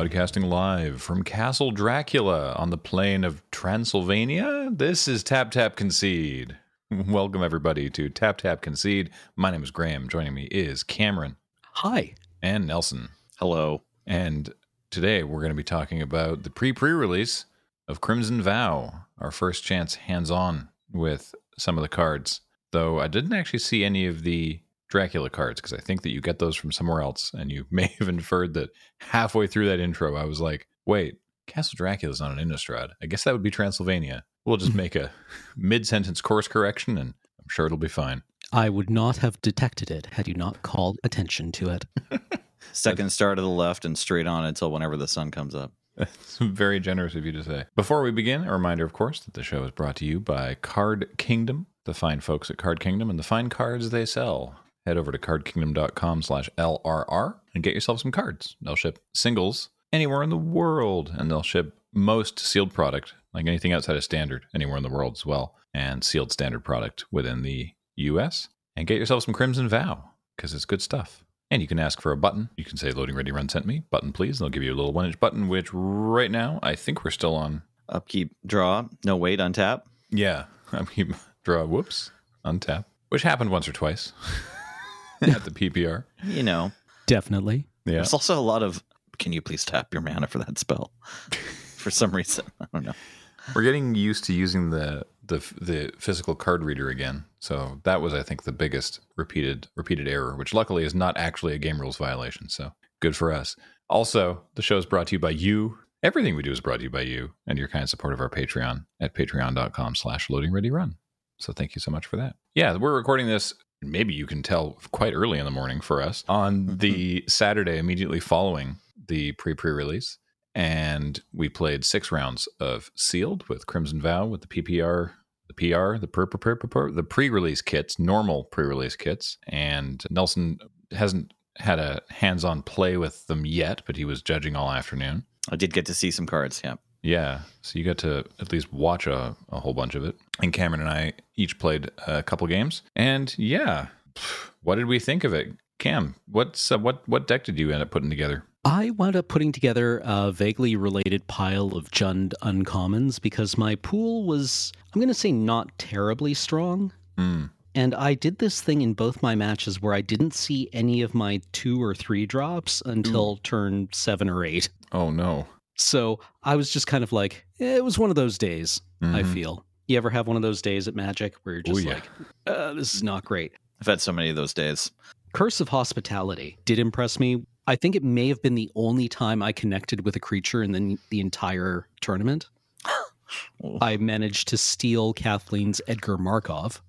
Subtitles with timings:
[0.00, 6.56] Broadcasting live from Castle Dracula on the plain of Transylvania, this is Tap Tap Concede.
[6.90, 9.10] Welcome, everybody, to Tap Tap Concede.
[9.36, 10.08] My name is Graham.
[10.08, 11.36] Joining me is Cameron
[11.74, 12.14] Hi.
[12.40, 13.10] and Nelson.
[13.36, 13.82] Hello.
[14.06, 14.54] And
[14.90, 17.44] today we're going to be talking about the pre pre release
[17.86, 22.40] of Crimson Vow, our first chance hands on with some of the cards.
[22.72, 26.20] Though I didn't actually see any of the Dracula cards because I think that you
[26.20, 27.30] get those from somewhere else.
[27.32, 31.16] And you may have inferred that halfway through that intro, I was like, wait,
[31.46, 32.90] Castle Dracula's on an Innistrad.
[33.02, 34.24] I guess that would be Transylvania.
[34.44, 34.78] We'll just hmm.
[34.78, 35.10] make a
[35.56, 38.22] mid sentence course correction and I'm sure it'll be fine.
[38.52, 41.84] I would not have detected it had you not called attention to it.
[42.72, 45.72] Second star to the left and straight on until whenever the sun comes up.
[45.96, 47.64] It's very generous of you to say.
[47.76, 50.54] Before we begin, a reminder, of course, that the show is brought to you by
[50.54, 54.56] Card Kingdom, the fine folks at Card Kingdom, and the fine cards they sell.
[54.90, 58.56] Head over to cardkingdom.com slash LRR and get yourself some cards.
[58.60, 63.72] They'll ship singles anywhere in the world, and they'll ship most sealed product, like anything
[63.72, 67.70] outside of standard, anywhere in the world as well, and sealed standard product within the
[67.98, 68.48] US.
[68.74, 71.22] And get yourself some Crimson Vow, because it's good stuff.
[71.52, 72.50] And you can ask for a button.
[72.56, 74.40] You can say loading ready run sent me, button please.
[74.40, 77.12] And they'll give you a little one inch button, which right now I think we're
[77.12, 77.62] still on.
[77.88, 79.82] Upkeep, draw, no wait, untap.
[80.10, 80.46] Yeah.
[80.72, 82.10] I mean, draw, whoops,
[82.44, 84.12] untap, which happened once or twice
[85.36, 86.04] at the PPR.
[86.24, 86.72] You know,
[87.06, 87.66] Definitely.
[87.84, 87.94] Yeah.
[87.94, 88.84] there's also a lot of,
[89.18, 90.92] can you please tap your mana for that spell?
[91.76, 92.46] for some reason.
[92.60, 92.92] I don't know.
[93.54, 97.24] We're getting used to using the, the the physical card reader again.
[97.40, 101.54] So that was, I think, the biggest repeated repeated error, which luckily is not actually
[101.54, 102.48] a game rules violation.
[102.48, 103.56] So good for us.
[103.88, 105.78] Also, the show is brought to you by you.
[106.02, 108.30] Everything we do is brought to you by you and your kind support of our
[108.30, 110.96] Patreon at patreon.com slash loading ready run.
[111.38, 112.36] So thank you so much for that.
[112.54, 113.54] Yeah, we're recording this.
[113.82, 116.76] Maybe you can tell quite early in the morning for us on mm-hmm.
[116.76, 118.76] the Saturday immediately following
[119.08, 120.18] the pre pre release.
[120.54, 125.12] And we played six rounds of sealed with Crimson Vow with the PPR,
[125.46, 128.96] the PR, the per, per, per, per, per, the pre release kits, normal pre release
[128.96, 129.38] kits.
[129.46, 130.58] And Nelson
[130.90, 135.24] hasn't had a hands on play with them yet, but he was judging all afternoon.
[135.48, 136.60] I did get to see some cards.
[136.64, 136.76] Yeah.
[137.02, 137.40] Yeah.
[137.62, 140.16] So you got to at least watch a, a whole bunch of it.
[140.42, 142.82] And Cameron and I each played a couple games.
[142.96, 143.86] And yeah,
[144.62, 145.48] what did we think of it?
[145.78, 148.44] Cam, what's uh, what what deck did you end up putting together?
[148.66, 154.26] I wound up putting together a vaguely related pile of Jund uncommons because my pool
[154.26, 156.92] was, I'm going to say, not terribly strong.
[157.16, 157.46] Hmm.
[157.74, 161.14] And I did this thing in both my matches where I didn't see any of
[161.14, 164.68] my two or three drops until turn seven or eight.
[164.92, 165.46] Oh no.
[165.80, 169.22] So I was just kind of like, eh, it was one of those days, I
[169.22, 169.32] Mhm.
[169.32, 169.64] feel.
[169.88, 171.94] You ever have one of those days at Magic where you're just Oh, yeah.
[171.94, 172.10] like,
[172.46, 173.52] uh, this is not great?
[173.80, 174.90] I've had so many of those days.
[175.32, 177.44] Curse of Hospitality did impress me.
[177.66, 180.72] I think it may have been the only time I connected with a creature in
[180.72, 182.48] the, the entire tournament.
[182.84, 183.78] Oh.
[183.80, 186.82] I managed to steal Kathleen's Edgar Markov.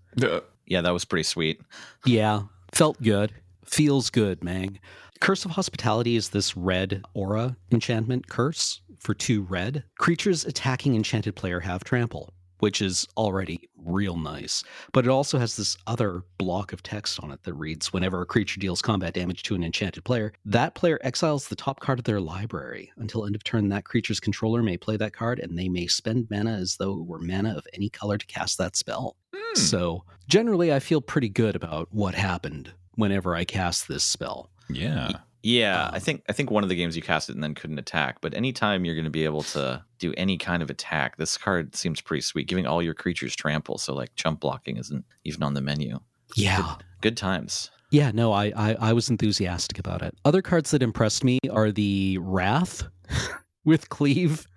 [0.66, 1.62] Yeah, that was pretty sweet.
[2.06, 2.44] Yeah,
[2.74, 3.32] felt good.
[3.66, 4.80] Feels good, Mang.
[5.22, 9.84] Curse of Hospitality is this red aura enchantment curse for two red.
[10.00, 14.64] Creatures attacking enchanted player have trample, which is already real nice.
[14.94, 18.26] But it also has this other block of text on it that reads Whenever a
[18.26, 22.06] creature deals combat damage to an enchanted player, that player exiles the top card of
[22.06, 22.92] their library.
[22.98, 26.32] Until end of turn, that creature's controller may play that card and they may spend
[26.32, 29.16] mana as though it were mana of any color to cast that spell.
[29.36, 29.56] hmm.
[29.56, 34.51] So generally, I feel pretty good about what happened whenever I cast this spell.
[34.74, 35.12] Yeah.
[35.44, 37.56] Yeah, Um, I think I think one of the games you cast it and then
[37.56, 38.22] couldn't attack.
[38.22, 41.76] But anytime you're going to be able to do any kind of attack, this card
[41.76, 43.80] seems pretty sweet, giving all your creatures trample.
[43.80, 46.00] So like chump blocking isn't even on the menu.
[46.36, 46.76] Yeah.
[47.02, 47.72] Good times.
[47.90, 50.14] Yeah, no, I, I, I was enthusiastic about it.
[50.24, 52.84] Other cards that impressed me are the Wrath
[53.66, 54.48] with Cleave.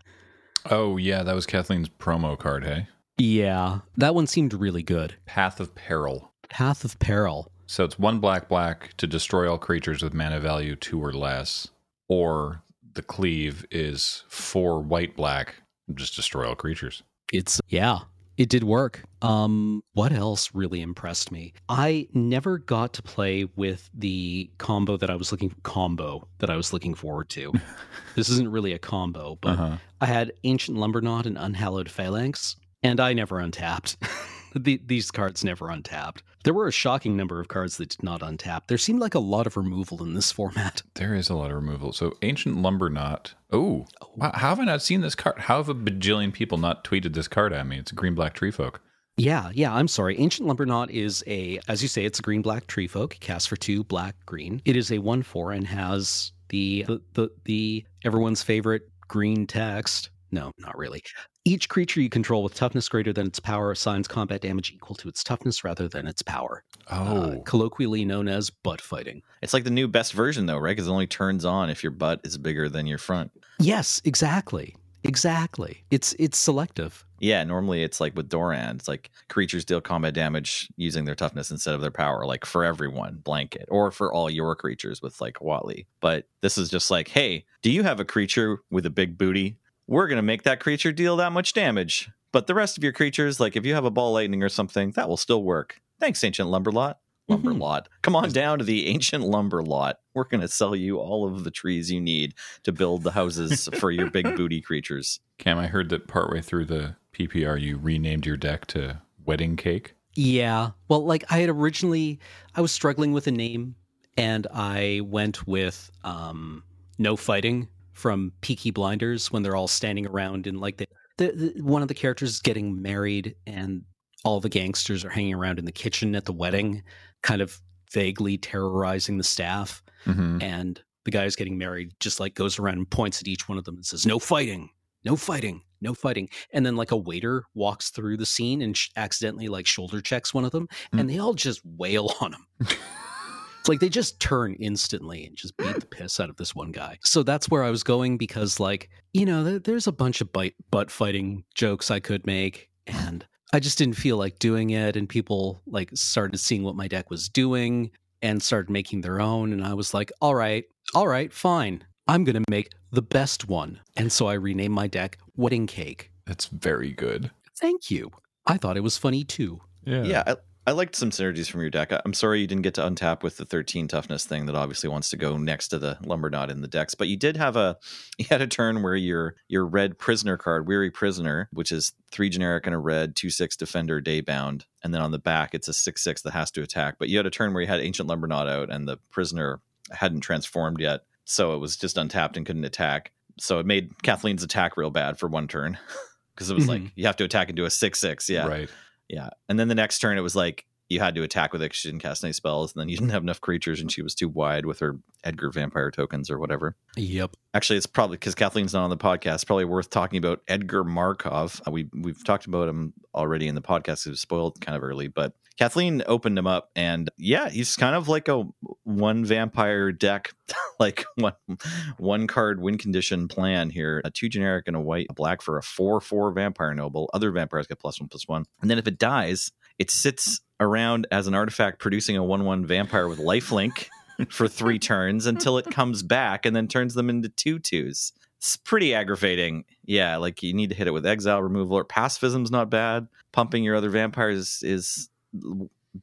[0.70, 2.86] Oh yeah, that was Kathleen's promo card, hey?
[3.18, 5.14] Yeah, that one seemed really good.
[5.26, 6.32] Path of Peril.
[6.48, 7.50] Path of Peril.
[7.66, 11.68] So it's one black black to destroy all creatures with mana value two or less.
[12.08, 12.62] Or
[12.94, 15.56] the cleave is four white black,
[15.94, 17.02] just destroy all creatures.
[17.32, 18.00] It's yeah,
[18.36, 19.02] it did work.
[19.22, 21.54] Um what else really impressed me?
[21.68, 26.56] I never got to play with the combo that I was looking combo that I
[26.56, 27.52] was looking forward to.
[28.14, 29.76] this isn't really a combo, but Uh-huh.
[30.00, 33.96] I had Ancient Lumberknot and Unhallowed Phalanx, and I never untapped.
[34.54, 36.22] the, these cards never untapped.
[36.44, 38.66] There were a shocking number of cards that did not untap.
[38.66, 40.82] There seemed like a lot of removal in this format.
[40.94, 41.92] There is a lot of removal.
[41.92, 43.34] So ancient Lumberknot.
[43.50, 45.40] Oh, wow, how have I not seen this card?
[45.40, 47.78] How have a bajillion people not tweeted this card at me?
[47.78, 48.82] It's a green black tree folk.
[49.16, 50.18] Yeah, yeah, I'm sorry.
[50.18, 53.56] Ancient Lumberknot is a, as you say, it's a green black tree folk, cast for
[53.56, 54.60] two, black, green.
[54.64, 60.10] It is a 1 4 and has the the the, the everyone's favorite green text.
[60.34, 61.02] No, not really.
[61.44, 65.08] Each creature you control with toughness greater than its power assigns combat damage equal to
[65.08, 66.64] its toughness rather than its power.
[66.90, 69.22] Oh, Uh, colloquially known as butt fighting.
[69.42, 70.72] It's like the new best version though, right?
[70.72, 73.30] Because it only turns on if your butt is bigger than your front.
[73.60, 74.74] Yes, exactly.
[75.04, 75.84] Exactly.
[75.90, 77.04] It's it's selective.
[77.20, 81.50] Yeah, normally it's like with Doran, it's like creatures deal combat damage using their toughness
[81.50, 85.40] instead of their power, like for everyone, blanket, or for all your creatures with like
[85.42, 85.86] Watley.
[86.00, 89.58] But this is just like, hey, do you have a creature with a big booty?
[89.86, 92.10] We're gonna make that creature deal that much damage.
[92.32, 94.90] But the rest of your creatures, like if you have a ball lightning or something,
[94.92, 95.80] that will still work.
[96.00, 96.98] Thanks, ancient lumber lot.
[97.28, 97.60] Lumber Mhm.
[97.60, 97.88] lot.
[98.02, 99.96] Come on down to the ancient lumber lot.
[100.14, 102.34] We're gonna sell you all of the trees you need
[102.64, 105.20] to build the houses for your big booty creatures.
[105.38, 109.94] Cam, I heard that partway through the PPR you renamed your deck to Wedding Cake.
[110.16, 110.70] Yeah.
[110.88, 112.18] Well, like I had originally
[112.54, 113.76] I was struggling with a name
[114.16, 116.62] and I went with um
[116.98, 120.86] no fighting from Peaky Blinders when they're all standing around and like the,
[121.18, 123.82] the, the one of the characters is getting married and
[124.24, 126.82] all the gangsters are hanging around in the kitchen at the wedding
[127.22, 127.58] kind of
[127.92, 130.42] vaguely terrorizing the staff Mm-hmm.
[130.42, 133.56] and the guy who's getting married just like goes around and points at each one
[133.56, 134.68] of them and says no fighting
[135.04, 138.90] no fighting no fighting and then like a waiter walks through the scene and sh-
[138.96, 140.98] accidentally like shoulder checks one of them Hmm.
[140.98, 142.46] and they all just wail on him
[143.64, 146.70] it's like they just turn instantly and just beat the piss out of this one
[146.70, 150.20] guy so that's where i was going because like you know there, there's a bunch
[150.20, 154.70] of bite butt fighting jokes i could make and i just didn't feel like doing
[154.70, 157.90] it and people like started seeing what my deck was doing
[158.24, 159.52] and started making their own.
[159.52, 160.64] And I was like, all right,
[160.94, 161.84] all right, fine.
[162.08, 163.80] I'm going to make the best one.
[163.96, 166.10] And so I renamed my deck Wedding Cake.
[166.26, 167.30] That's very good.
[167.60, 168.10] Thank you.
[168.46, 169.60] I thought it was funny too.
[169.84, 170.04] Yeah.
[170.04, 171.92] Yeah, I, I liked some synergies from your deck.
[172.06, 175.10] I'm sorry you didn't get to untap with the 13 toughness thing that obviously wants
[175.10, 176.94] to go next to the Lumberknot in the decks.
[176.94, 177.76] But you did have a
[178.18, 182.30] you had a turn where your your red prisoner card, Weary Prisoner, which is three
[182.30, 185.72] generic and a red, two six defender, daybound, and then on the back it's a
[185.74, 186.96] six six that has to attack.
[186.98, 189.60] But you had a turn where you had ancient Lumberknot out and the prisoner
[189.90, 193.12] hadn't transformed yet, so it was just untapped and couldn't attack.
[193.38, 195.76] So it made Kathleen's attack real bad for one turn
[196.34, 196.92] because it was like Mhm.
[196.94, 198.30] you have to attack into a six six.
[198.30, 198.70] Yeah, Right.
[199.14, 199.30] Yeah.
[199.48, 201.76] And then the next turn, it was like you had to attack with it 'cause
[201.76, 202.72] she didn't cast any spells.
[202.74, 205.50] And then you didn't have enough creatures and she was too wide with her Edgar
[205.50, 206.76] vampire tokens or whatever.
[206.96, 207.36] Yep.
[207.54, 209.46] Actually, it's probably because Kathleen's not on the podcast.
[209.46, 211.62] Probably worth talking about Edgar Markov.
[211.66, 214.06] Uh, We we've talked about him already in the podcast.
[214.06, 217.94] It was spoiled kind of early, but Kathleen opened him up, and yeah, he's kind
[217.94, 218.42] of like a
[218.82, 220.32] one vampire deck,
[220.80, 221.34] like one
[221.96, 224.02] one card win condition plan here.
[224.04, 227.08] A two generic and a white a black for a four four vampire noble.
[227.14, 231.06] Other vampires get plus one plus one, and then if it dies, it sits around
[231.10, 233.88] as an artifact producing a one one vampire with lifelink
[234.30, 238.12] for three turns until it comes back and then turns them into two twos.
[238.38, 239.64] It's pretty aggravating.
[239.84, 243.08] Yeah, like you need to hit it with exile removal or pacifism's not bad.
[243.32, 245.08] Pumping your other vampires is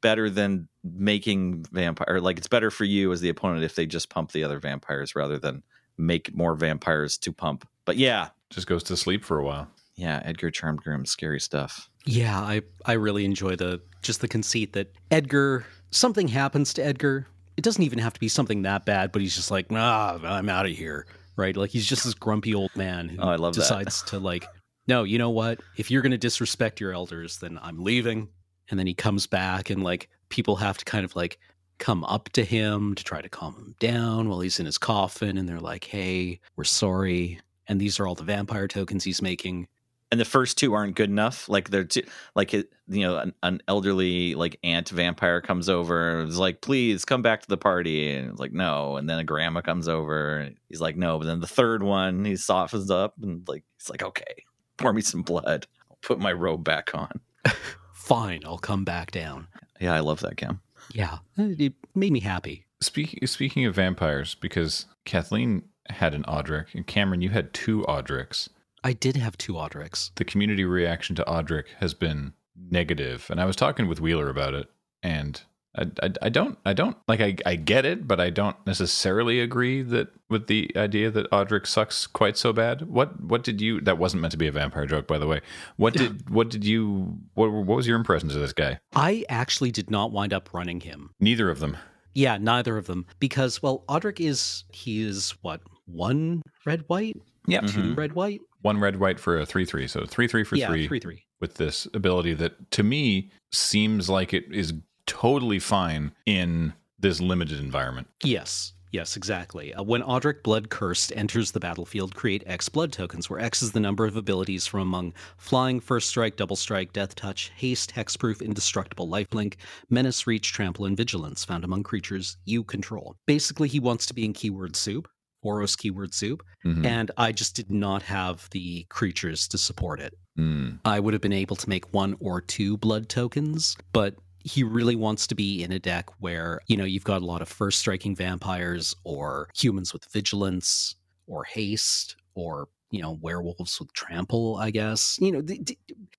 [0.01, 4.09] better than making vampire like it's better for you as the opponent if they just
[4.09, 5.61] pump the other vampires rather than
[5.97, 7.67] make more vampires to pump.
[7.85, 9.67] But yeah, Just goes to sleep for a while.
[9.95, 11.89] yeah, Edgar Charmed Groom, scary stuff.
[12.05, 17.27] Yeah, I, I really enjoy the just the conceit that Edgar something happens to Edgar.
[17.57, 20.49] It doesn't even have to be something that bad, but he's just like, nah, I'm
[20.49, 21.05] out of here.
[21.35, 21.55] Right?
[21.55, 23.61] Like he's just this grumpy old man who Oh, I love that.
[23.61, 24.45] decides to like,
[24.87, 25.59] no, you know what?
[25.77, 28.27] If you're gonna disrespect your elders, then I'm leaving.
[28.69, 31.39] And then he comes back and like people have to kind of like
[31.77, 35.37] come up to him to try to calm him down while he's in his coffin
[35.37, 37.39] and they're like, Hey, we're sorry.
[37.67, 39.67] And these are all the vampire tokens he's making.
[40.11, 41.47] And the first two aren't good enough.
[41.47, 42.03] Like they're too,
[42.35, 47.05] like you know, an, an elderly like aunt vampire comes over and is like, "Please
[47.05, 50.37] come back to the party," and it's like, "No." And then a grandma comes over,
[50.37, 53.89] and he's like, "No." But then the third one, he softens up and like he's
[53.89, 54.43] like, "Okay,
[54.77, 55.65] pour me some blood.
[55.89, 57.21] I'll put my robe back on."
[57.93, 59.47] Fine, I'll come back down.
[59.79, 60.59] Yeah, I love that Cam.
[60.93, 62.65] Yeah, it made me happy.
[62.81, 68.49] Speaking speaking of vampires, because Kathleen had an Audric, and Cameron, you had two Audrics.
[68.83, 70.11] I did have two Audrics.
[70.15, 74.53] The community reaction to Audric has been negative, and I was talking with Wheeler about
[74.53, 74.69] it,
[75.03, 75.41] and
[75.77, 79.39] I, I, I don't I don't like I, I get it, but I don't necessarily
[79.39, 82.83] agree that with the idea that Audric sucks quite so bad.
[82.83, 83.81] What what did you?
[83.81, 85.41] That wasn't meant to be a vampire joke, by the way.
[85.77, 87.19] What did what did you?
[87.35, 88.79] What what was your impressions of this guy?
[88.95, 91.11] I actually did not wind up running him.
[91.19, 91.77] Neither of them.
[92.13, 93.05] Yeah, neither of them.
[93.19, 97.21] Because, well, Audric is, he is what, one red white?
[97.47, 98.41] Yeah, Two red white?
[98.61, 100.87] one red white for a three three, so three three for yeah, three.
[100.87, 101.25] three, three.
[101.39, 104.73] with this ability that to me seems like it is
[105.07, 108.07] totally fine in this limited environment.
[108.23, 108.73] Yes.
[108.91, 109.73] Yes, exactly.
[109.73, 113.71] Uh, when Audric Blood Cursed enters the battlefield, create X blood tokens, where X is
[113.71, 118.41] the number of abilities from among Flying, First Strike, Double Strike, Death Touch, Haste, Hexproof,
[118.41, 119.55] Indestructible, Lifelink,
[119.89, 123.15] Menace, Reach, Trample, and Vigilance found among creatures you control.
[123.25, 125.07] Basically, he wants to be in keyword soup.
[125.43, 126.85] Boros keyword soup, Mhm.
[126.85, 130.17] and I just did not have the creatures to support it.
[130.37, 130.79] Mm.
[130.85, 134.95] I would have been able to make one or two blood tokens, but he really
[134.95, 137.79] wants to be in a deck where, you know, you've got a lot of first
[137.79, 140.95] striking vampires or humans with vigilance
[141.27, 145.17] or haste or, you know, werewolves with trample, I guess.
[145.19, 145.59] You know, the,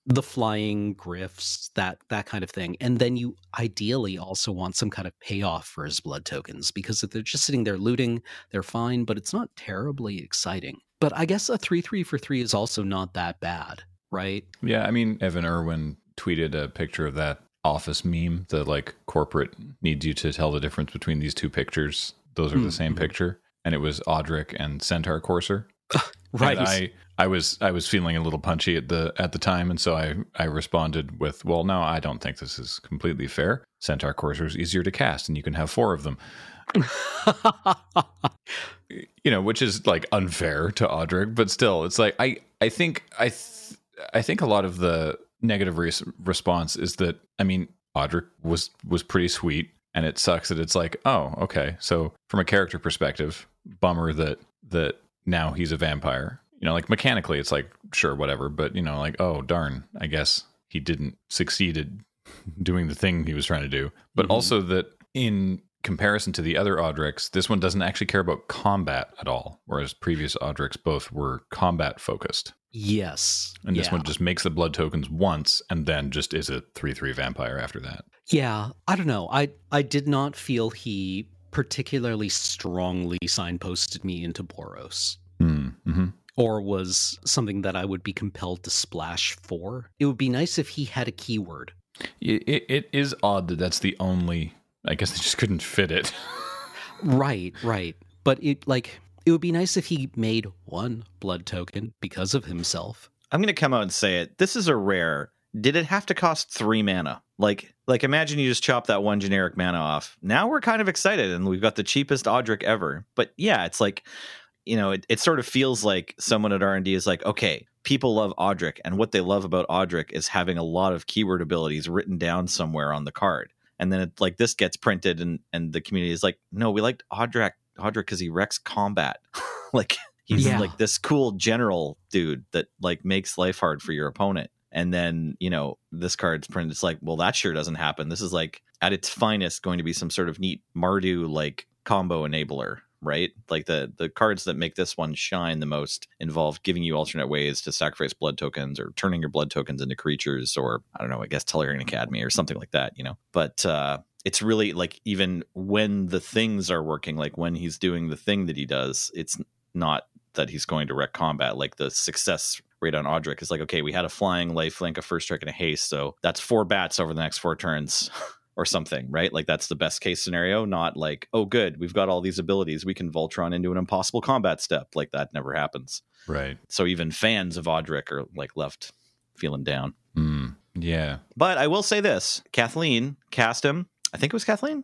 [0.05, 2.75] the- flying griffs, that that kind of thing.
[2.81, 7.03] And then you ideally also want some kind of payoff for his blood tokens because
[7.03, 10.79] if they're just sitting there looting, they're fine, but it's not terribly exciting.
[10.99, 14.45] But I guess a 3 3 for 3 is also not that bad, right?
[14.61, 19.53] Yeah, I mean, Evan Erwin tweeted a picture of that office meme, the like corporate
[19.81, 22.13] needs you to tell the difference between these two pictures.
[22.35, 23.01] Those are the mm, same mm-hmm.
[23.01, 23.39] picture.
[23.65, 25.67] And it was Audric and Centaur Courser.
[26.35, 26.57] Right.
[26.57, 29.69] And I, I was I was feeling a little punchy at the at the time,
[29.69, 33.63] and so I, I responded with, Well, no, I don't think this is completely fair.
[33.79, 36.17] Centaur Courser is easier to cast, and you can have four of them.
[39.23, 43.03] you know, which is like unfair to Audric, but still, it's like I I think
[43.19, 43.77] I th-
[44.13, 48.71] I think a lot of the negative res- response is that I mean Audric was
[48.87, 52.79] was pretty sweet, and it sucks that it's like oh okay, so from a character
[52.79, 53.47] perspective,
[53.79, 56.39] bummer that that now he's a vampire.
[56.59, 60.07] You know, like mechanically, it's like sure whatever, but you know, like oh darn, I
[60.07, 61.87] guess he didn't succeed at
[62.63, 64.31] doing the thing he was trying to do, but Mhm.
[64.31, 69.09] also that in comparison to the other Audrics, this one doesn't actually care about combat
[69.19, 72.53] at all, whereas previous Audrics both were combat focused.
[72.71, 73.53] yes.
[73.65, 73.91] And this yeah.
[73.93, 77.59] one just makes the blood tokens once and then just is a 3 3 vampire
[77.59, 78.05] after that.
[78.29, 79.27] Yeah, I don't know.
[79.29, 85.17] I I did not feel he particularly strongly signposted me into Boros.
[85.39, 86.05] Mm, hmm
[86.35, 89.89] Or was something that I would be compelled to splash for.
[89.99, 91.71] It would be nice if he had a keyword.
[92.19, 94.53] It, it, it is odd that that's the only.
[94.85, 96.13] I guess they just couldn't fit it.
[97.03, 97.97] Right, right.
[98.23, 102.45] But it like it would be nice if he made one blood token because of
[102.45, 103.09] himself.
[103.31, 104.37] I'm going to come out and say it.
[104.37, 105.32] This is a rare.
[105.59, 107.21] Did it have to cost three mana?
[107.37, 110.17] Like, like imagine you just chop that one generic mana off.
[110.21, 113.05] Now we're kind of excited, and we've got the cheapest Audric ever.
[113.15, 114.03] But yeah, it's like,
[114.65, 117.23] you know, it, it sort of feels like someone at R and D is like,
[117.25, 121.05] okay, people love Audric, and what they love about Audric is having a lot of
[121.07, 123.51] keyword abilities written down somewhere on the card.
[123.79, 126.81] And then it, like this gets printed, and and the community is like, no, we
[126.81, 129.17] liked Audric, Audric because he wrecks combat.
[129.73, 130.59] like he's Yeah.
[130.59, 134.49] like this cool general dude that like makes life hard for your opponent.
[134.73, 136.71] And then, you know, this card's printed.
[136.71, 138.09] It's like, well, that sure doesn't happen.
[138.09, 141.67] This is like at its finest going to be some sort of neat Mardu like
[141.85, 143.31] combo enabler, right?
[143.49, 147.27] Like the the cards that make this one shine the most involve giving you alternate
[147.27, 151.11] ways to sacrifice blood tokens or turning your blood tokens into creatures or I don't
[151.11, 153.17] know, I guess Tellurian Academy or something like that, you know.
[153.31, 158.09] But uh it's really like even when the things are working, like when he's doing
[158.09, 159.37] the thing that he does, it's
[159.73, 161.57] not that he's going to wreck combat.
[161.57, 164.97] Like the success rate on Audric is like, okay, we had a flying life link,
[164.97, 165.89] a first strike, and a haste.
[165.89, 168.11] So that's four bats over the next four turns
[168.55, 169.33] or something, right?
[169.33, 172.85] Like that's the best case scenario, not like, oh, good, we've got all these abilities.
[172.85, 174.89] We can Voltron into an impossible combat step.
[174.93, 176.03] Like that never happens.
[176.27, 176.57] Right.
[176.69, 178.91] So even fans of Audric are like left
[179.35, 179.93] feeling down.
[180.15, 181.17] Mm, yeah.
[181.35, 183.87] But I will say this Kathleen cast him.
[184.13, 184.83] I think it was Kathleen.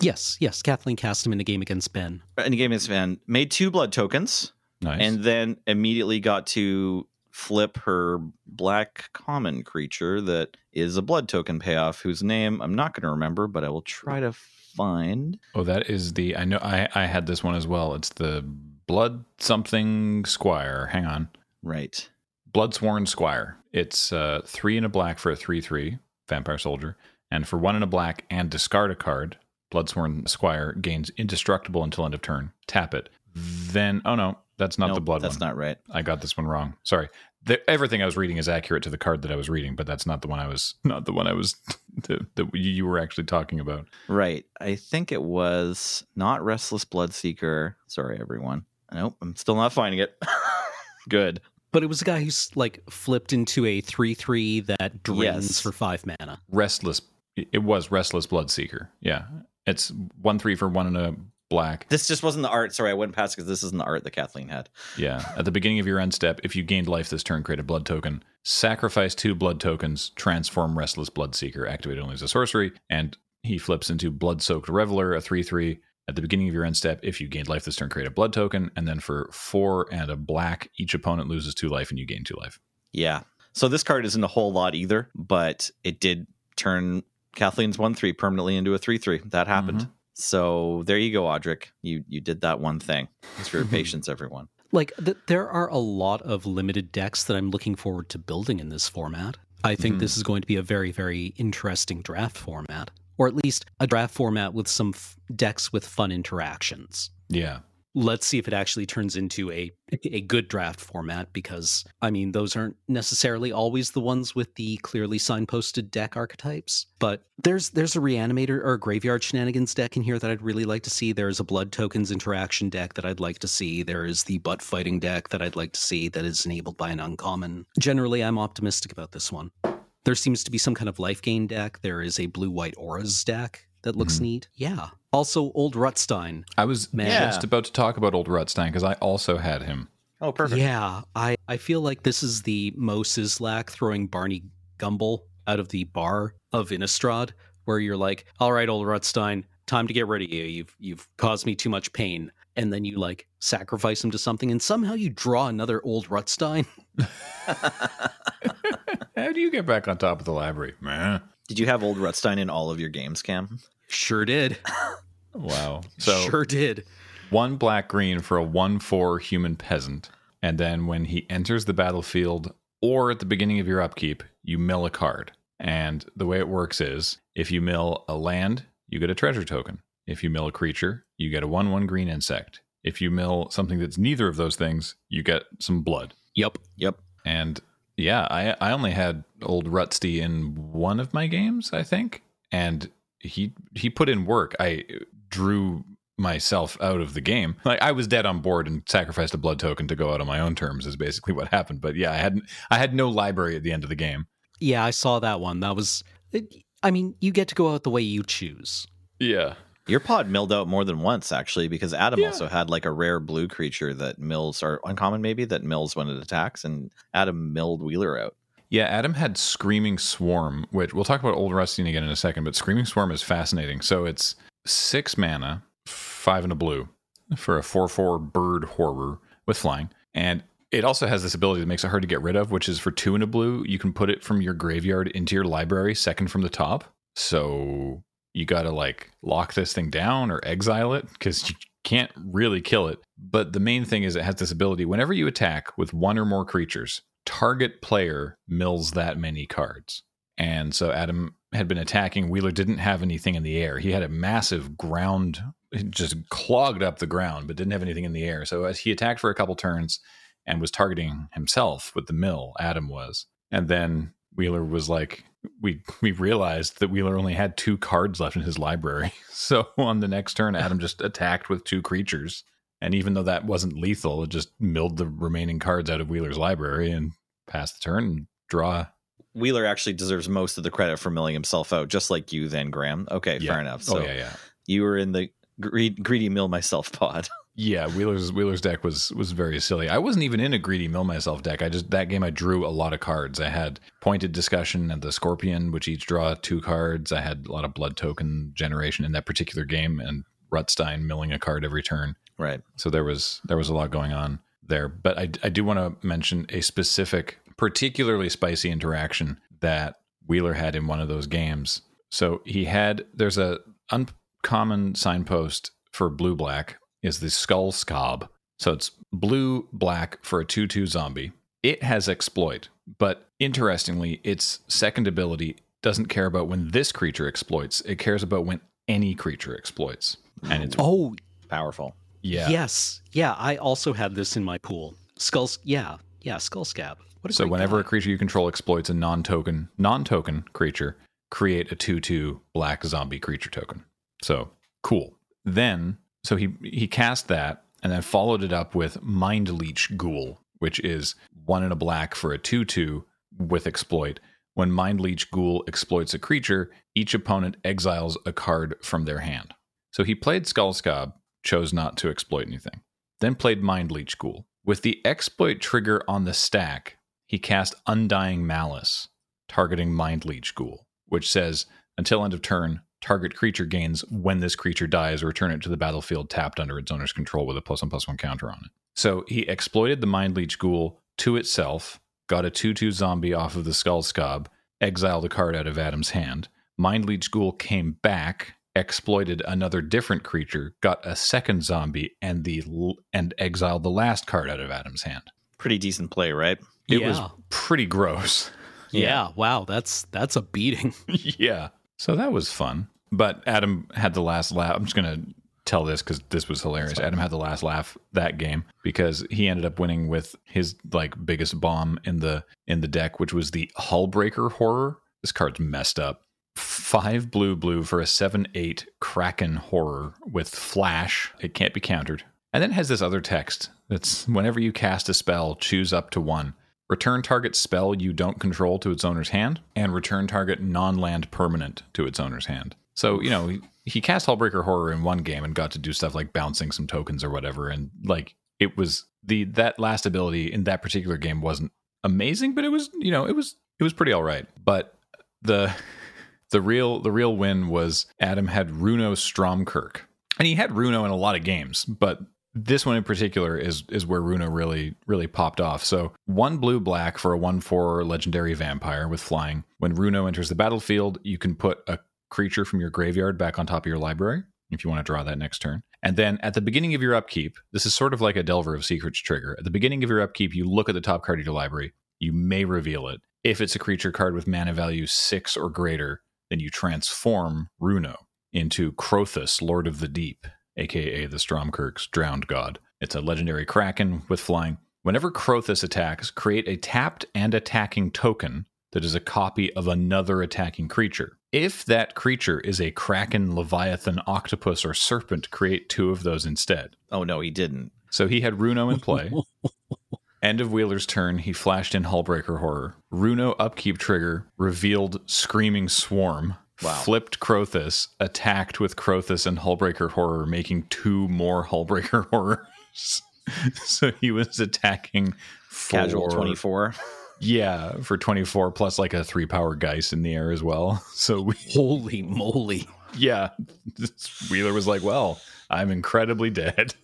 [0.00, 0.62] Yes, yes.
[0.62, 2.22] Kathleen cast him in a game against Ben.
[2.38, 4.52] In the game against Ben, made two blood tokens.
[4.82, 5.02] Nice.
[5.02, 11.58] and then immediately got to flip her black common creature that is a blood token
[11.58, 15.64] payoff whose name I'm not going to remember but I will try to find oh,
[15.64, 16.36] that is the.
[16.36, 17.94] I know I, I had this one as well.
[17.94, 18.44] It's the
[18.86, 20.86] Blood something Squire.
[20.86, 21.28] Hang on.
[21.62, 22.08] right
[22.52, 23.56] Bloodsworn Squire.
[23.72, 26.96] It's uh, three in a black for a 3 3 vampire soldier.
[27.30, 29.38] And for one in a black and discard a card,
[29.72, 32.52] Bloodsworn Squire gains indestructible until end of turn.
[32.66, 33.08] Tap it.
[33.32, 35.48] Then, oh no, that's not the blood that's one.
[35.48, 36.74] not right I got this one wrong.
[36.84, 37.08] Sorry.
[37.42, 39.86] The, everything I was reading is accurate to the card that I was reading, but
[39.86, 41.56] that's not the one I was not the one I was
[42.04, 43.86] that, that you you were actually talking about.
[44.08, 49.98] right I think it was not restless bloodseeker sorry everyone nope I'm still not finding
[50.00, 50.16] it
[51.08, 51.40] good
[51.72, 55.60] But it was a guy who's like flipped into a 3 3 that drains Yes.
[55.60, 56.40] for five mana.
[56.50, 57.00] Restless.
[57.36, 58.88] It was Restless Bloodseeker.
[59.00, 59.24] Yeah,
[59.64, 61.14] it's one three for one and a
[61.50, 61.86] black.
[61.88, 64.12] this just wasn't the art sorry I went past because this isn't the art that
[64.12, 65.22] Kathleen had Yeah.
[65.36, 67.64] At the beginning of your end step, if you gained life this turn, create a
[67.64, 68.22] blood token.
[68.42, 73.90] Sacrifice two blood tokens, transform Restless Bloodseeker, activate only as a sorcery, and he flips
[73.90, 75.78] into Blood Soaked Reveler, a 3 3.
[76.08, 78.10] At the beginning of your end step, if you gained life this turn, create a
[78.10, 81.98] blood token, and then for four and a black, each opponent loses two life and
[81.98, 82.58] you gain two life.
[82.92, 83.22] Yeah.
[83.52, 86.26] So this card isn't a whole lot either, but it did
[86.56, 87.02] turn
[87.36, 89.20] Kathleen's one three permanently into a three three.
[89.26, 89.82] That happened.
[89.82, 89.90] Mm-hmm.
[90.20, 91.64] So there you go, Audric.
[91.82, 93.08] You you did that one thing.
[93.36, 94.48] Thanks for your patience, everyone.
[94.72, 98.60] Like th- there are a lot of limited decks that I'm looking forward to building
[98.60, 99.36] in this format.
[99.64, 99.98] I think Mhm.
[100.00, 103.86] this is going to be a very very interesting draft format, or at least a
[103.86, 107.10] draft format with some f- decks with fun interactions.
[107.28, 107.60] Yeah.
[107.94, 109.72] Let's see if it actually turns into a
[110.04, 114.76] a good draft format because I mean those aren't necessarily always the ones with the
[114.78, 116.86] clearly signposted deck archetypes.
[117.00, 120.64] But there's there's a reanimator or a graveyard shenanigans deck in here that I'd really
[120.64, 121.12] like to see.
[121.12, 123.82] There's a blood tokens interaction deck that I'd like to see.
[123.82, 126.90] There is the butt fighting deck that I'd like to see that is enabled by
[126.90, 127.66] an uncommon.
[127.80, 129.50] Generally, I'm optimistic about this one.
[130.04, 131.80] There seems to be some kind of life gain deck.
[131.82, 134.20] There is a blue white auras deck that looks Mhm.
[134.22, 134.48] neat.
[134.54, 134.90] Yeah.
[135.12, 136.44] Also, old Rutstein.
[136.56, 137.08] I was Man.
[137.08, 139.88] just about to talk about old Rutstein because I also had him.
[140.20, 140.60] Oh, perfect.
[140.60, 144.44] Yeah, I, I feel like this is the Moe Szyslak throwing Barney
[144.78, 147.30] Gumble out of the bar of Innistrad,
[147.64, 150.44] where you're like, all right, old Rutstein, time to get rid of you.
[150.44, 152.30] You've you've caused me too much pain.
[152.56, 156.66] And then you like sacrifice him to something, and somehow you draw another old Rutstein.
[159.16, 160.74] How do you get back on top of the library?
[160.80, 161.22] man?
[161.48, 163.60] Did you have old Rutstein in all of your games, Cam?
[163.90, 164.56] Sure did.
[165.34, 165.82] Wow.
[165.98, 166.84] So sure did.
[167.30, 170.10] one black green for a one four human peasant,
[170.42, 174.58] and then when he enters the battlefield or at the beginning of your upkeep, you
[174.58, 175.32] mill a card.
[175.58, 179.44] And the way it works is if you mill a land, you get a treasure
[179.44, 179.80] token.
[180.06, 182.60] If you mill a creature, you get a one one green insect.
[182.82, 186.14] If you mill something that's neither of those things, you get some blood.
[186.34, 186.58] Yep.
[186.76, 186.98] Yep.
[187.26, 187.60] And
[187.96, 192.88] yeah, I I only had old Rutsty in one of my games, I think, and
[193.20, 194.54] he he put in work.
[194.58, 194.84] I
[195.28, 195.84] drew
[196.18, 197.56] myself out of the game.
[197.64, 200.26] Like I was dead on board and sacrificed a blood token to go out on
[200.26, 201.80] my own terms is basically what happened.
[201.80, 204.26] But yeah, I hadn't I had no library at the end of the game.
[204.60, 205.60] Yeah, I saw that one.
[205.60, 206.04] That was.
[206.82, 208.86] I mean, you get to go out the way you choose.
[209.18, 209.54] Yeah.
[209.86, 212.26] Your pod milled out more than once, actually, because Adam Yeah.
[212.28, 216.08] also had like a rare blue creature that mills, or uncommon maybe, that mills when
[216.08, 218.36] it attacks, and Adam milled Wheeler out.
[218.70, 222.44] Yeah, Adam had Screaming Swarm, which we'll talk about Old Rusty again in a second,
[222.44, 223.80] but Screaming Swarm is fascinating.
[223.80, 226.88] So it's six mana, five and a blue
[227.36, 229.90] for a 4 4 bird horror with flying.
[230.14, 232.68] And it also has this ability that makes it hard to get rid of, which
[232.68, 235.44] is for two and a blue, you can put it from your graveyard into your
[235.44, 236.84] library, second from the top.
[237.16, 238.04] So
[238.34, 242.60] you got to like lock this thing down or exile it because you can't really
[242.60, 243.00] kill it.
[243.18, 246.24] But the main thing is it has this ability whenever you attack with one or
[246.24, 250.02] more creatures, target player mills that many cards.
[250.38, 252.28] And so Adam had been attacking.
[252.30, 253.78] Wheeler didn't have anything in the air.
[253.78, 255.42] He had a massive ground,
[255.90, 258.44] just clogged up the ground, but didn't have anything in the air.
[258.44, 260.00] So as he attacked for a couple turns
[260.46, 263.26] and was targeting himself with the mill, Adam was.
[263.50, 265.24] And then Wheeler was like,
[265.60, 269.12] we we realized that Wheeler only had two cards left in his library.
[269.32, 272.44] So on the next turn, Adam just attacked with two creatures.
[272.80, 276.38] And even though that wasn't lethal, it just milled the remaining cards out of Wheeler's
[276.38, 277.12] library and
[277.46, 278.86] passed the turn and draw.
[279.34, 282.70] Wheeler actually deserves most of the credit for milling himself out, just like you, then
[282.70, 283.06] Graham.
[283.10, 283.52] Okay, Yeah.
[283.52, 283.82] fair enough.
[283.88, 284.32] Oh, so oh yeah, yeah.
[284.66, 287.28] you were in the greed, greedy mill myself pod.
[287.54, 289.88] Yeah, Wheeler's Wheeler's deck was was very silly.
[289.88, 291.60] I wasn't even in a greedy mill myself deck.
[291.62, 293.38] I just that game I drew a lot of cards.
[293.40, 297.12] I had pointed discussion and the scorpion, which each draw two cards.
[297.12, 301.32] I had a lot of blood token generation in that particular game, and Rutstein milling
[301.32, 302.16] a card every turn.
[302.40, 302.62] Right.
[302.76, 304.88] So there was there was a lot going on there.
[304.88, 310.74] But I I do want to mention a specific, particularly spicy interaction that Wheeler had
[310.74, 311.82] in one of those games.
[312.10, 313.58] So he had there's a
[313.90, 318.28] uncommon signpost for blue black is the Skull Skaab.
[318.58, 321.32] So it's blue black for a 2 2 zombie.
[321.62, 327.82] It has exploit, but interestingly, its second ability doesn't care about when this creature exploits.
[327.82, 330.16] It cares about when any creature exploits.
[330.42, 331.14] And it's Oh,
[331.50, 331.96] Powerful.
[332.22, 332.48] Yeah.
[332.48, 333.00] yes.
[333.12, 334.94] Yeah, I also had this in my pool.
[335.16, 335.58] Skulls.
[335.64, 335.96] Yeah.
[336.22, 336.96] Yeah, Skull Skaab.
[337.22, 337.80] What So whenever guy.
[337.80, 340.96] a creature you control exploits a non-token non-token creature,
[341.30, 343.84] create a 2/2 black zombie creature token.
[344.22, 344.50] So,
[344.82, 345.18] cool.
[345.44, 350.40] Then so he he cast that and then followed it up with Mind Leech Ghoul,
[350.58, 353.04] which is one in a black for a 2/2
[353.38, 354.20] with exploit.
[354.54, 359.54] When Mind Leech Ghoul exploits a creature, each opponent exiles a card from their hand.
[359.92, 362.80] So he played Skull Skaab, chose not to exploit anything.
[363.20, 364.46] Then played Mind Leech Ghoul.
[364.64, 369.08] With the exploit trigger on the stack, he cast Undying Malice,
[369.48, 374.56] targeting Mind Leech Ghoul, which says until end of turn, target creature gains when this
[374.56, 377.82] creature dies, return it to the battlefield tapped under its owner's control with a plus
[377.82, 378.70] one plus one counter on it.
[378.94, 383.56] So he exploited the Mind Leech Ghoul to itself, got a 2 2 zombie off
[383.56, 384.46] of the Skull Skaab,
[384.80, 386.48] exiled a card out of Adam's hand.
[386.76, 392.62] Mind Leech Ghoul came back, exploited another different creature, got a second zombie, and the
[393.12, 395.22] and exiled the last card out of Adam's hand.
[395.58, 396.58] Pretty decent play, right?
[396.88, 397.08] It yeah.
[397.08, 398.50] was pretty gross.
[398.90, 399.28] yeah.
[399.36, 399.64] Wow.
[399.64, 400.94] That's that's a beating.
[401.06, 401.68] yeah.
[401.98, 402.88] So that was fun.
[403.12, 404.74] But Adam had the last laugh.
[404.76, 406.98] I'm just going to tell this because this was hilarious.
[406.98, 411.14] Adam had the last laugh that game because he ended up winning with his like
[411.24, 414.98] biggest bomb in the in the deck, which was the Hullbreaker Horror.
[415.22, 416.22] This card's messed up.
[416.60, 421.32] Five blue blue for a seven eight Kraken Horror with flash.
[421.40, 422.24] It can't be countered.
[422.52, 426.10] And then it has this other text that's whenever you cast a spell, choose up
[426.10, 426.54] to one.
[426.88, 431.30] Return target spell you don't control to its owner's hand, and return target non land
[431.30, 432.74] permanent to its owner's hand.
[432.94, 435.92] So, you know, he, he cast Hullbreaker Horror in one game and got to do
[435.92, 437.68] stuff like bouncing some tokens or whatever.
[437.68, 441.72] And like it was the that last ability in that particular game wasn't
[442.04, 444.46] amazing, but it was, you know, it was it was pretty all right.
[444.62, 444.94] But
[445.42, 445.72] the
[446.50, 450.02] the real the real win was Adam had Runo Stromkirk.
[450.38, 452.20] And he had Runo in a lot of games, but
[452.54, 455.84] this one in particular is is where Runo really really popped off.
[455.84, 459.64] So one blue black for a one four legendary vampire with flying.
[459.78, 461.98] When Runo enters the battlefield, you can put a
[462.30, 465.22] creature from your graveyard back on top of your library if you want to draw
[465.22, 465.82] that next turn.
[466.02, 468.74] And then at the beginning of your upkeep, this is sort of like a Delver
[468.74, 469.54] of Secrets trigger.
[469.58, 471.92] At the beginning of your upkeep, you look at the top card of your library.
[472.20, 473.20] You may reveal it.
[473.42, 478.16] If it's a creature card with mana value six or greater, then you transform Runo
[478.52, 482.78] into Krothus, Lord of the Deep, aka the Stromkirk's drowned god.
[483.00, 484.78] It's a legendary kraken with flying.
[485.02, 490.42] Whenever Krothus attacks, create a tapped and attacking token that is a copy of another
[490.42, 491.38] attacking creature.
[491.52, 496.96] If that creature is a kraken, leviathan, octopus, or serpent, create two of those instead.
[497.10, 497.92] Oh no, he didn't.
[498.10, 499.32] So he had Runo in play.
[500.42, 502.94] End of Wheeler's turn, he flashed in Hullbreaker Horror.
[503.12, 506.54] Runo upkeep trigger revealed Screaming Swarm.
[506.82, 506.94] Wow.
[506.94, 513.22] Flipped Krothus, attacked with Krothus and Hullbreaker Horror, making two more Hullbreaker Horrors.
[513.84, 515.34] so he was attacking
[515.68, 516.94] for, Casual twenty four.
[517.42, 521.02] Yeah, for 24 plus like a three power Geist in the air as well.
[521.14, 522.86] So we, Holy moly.
[523.16, 523.50] yeah,
[524.50, 526.94] Wheeler was like, well, I'm incredibly dead.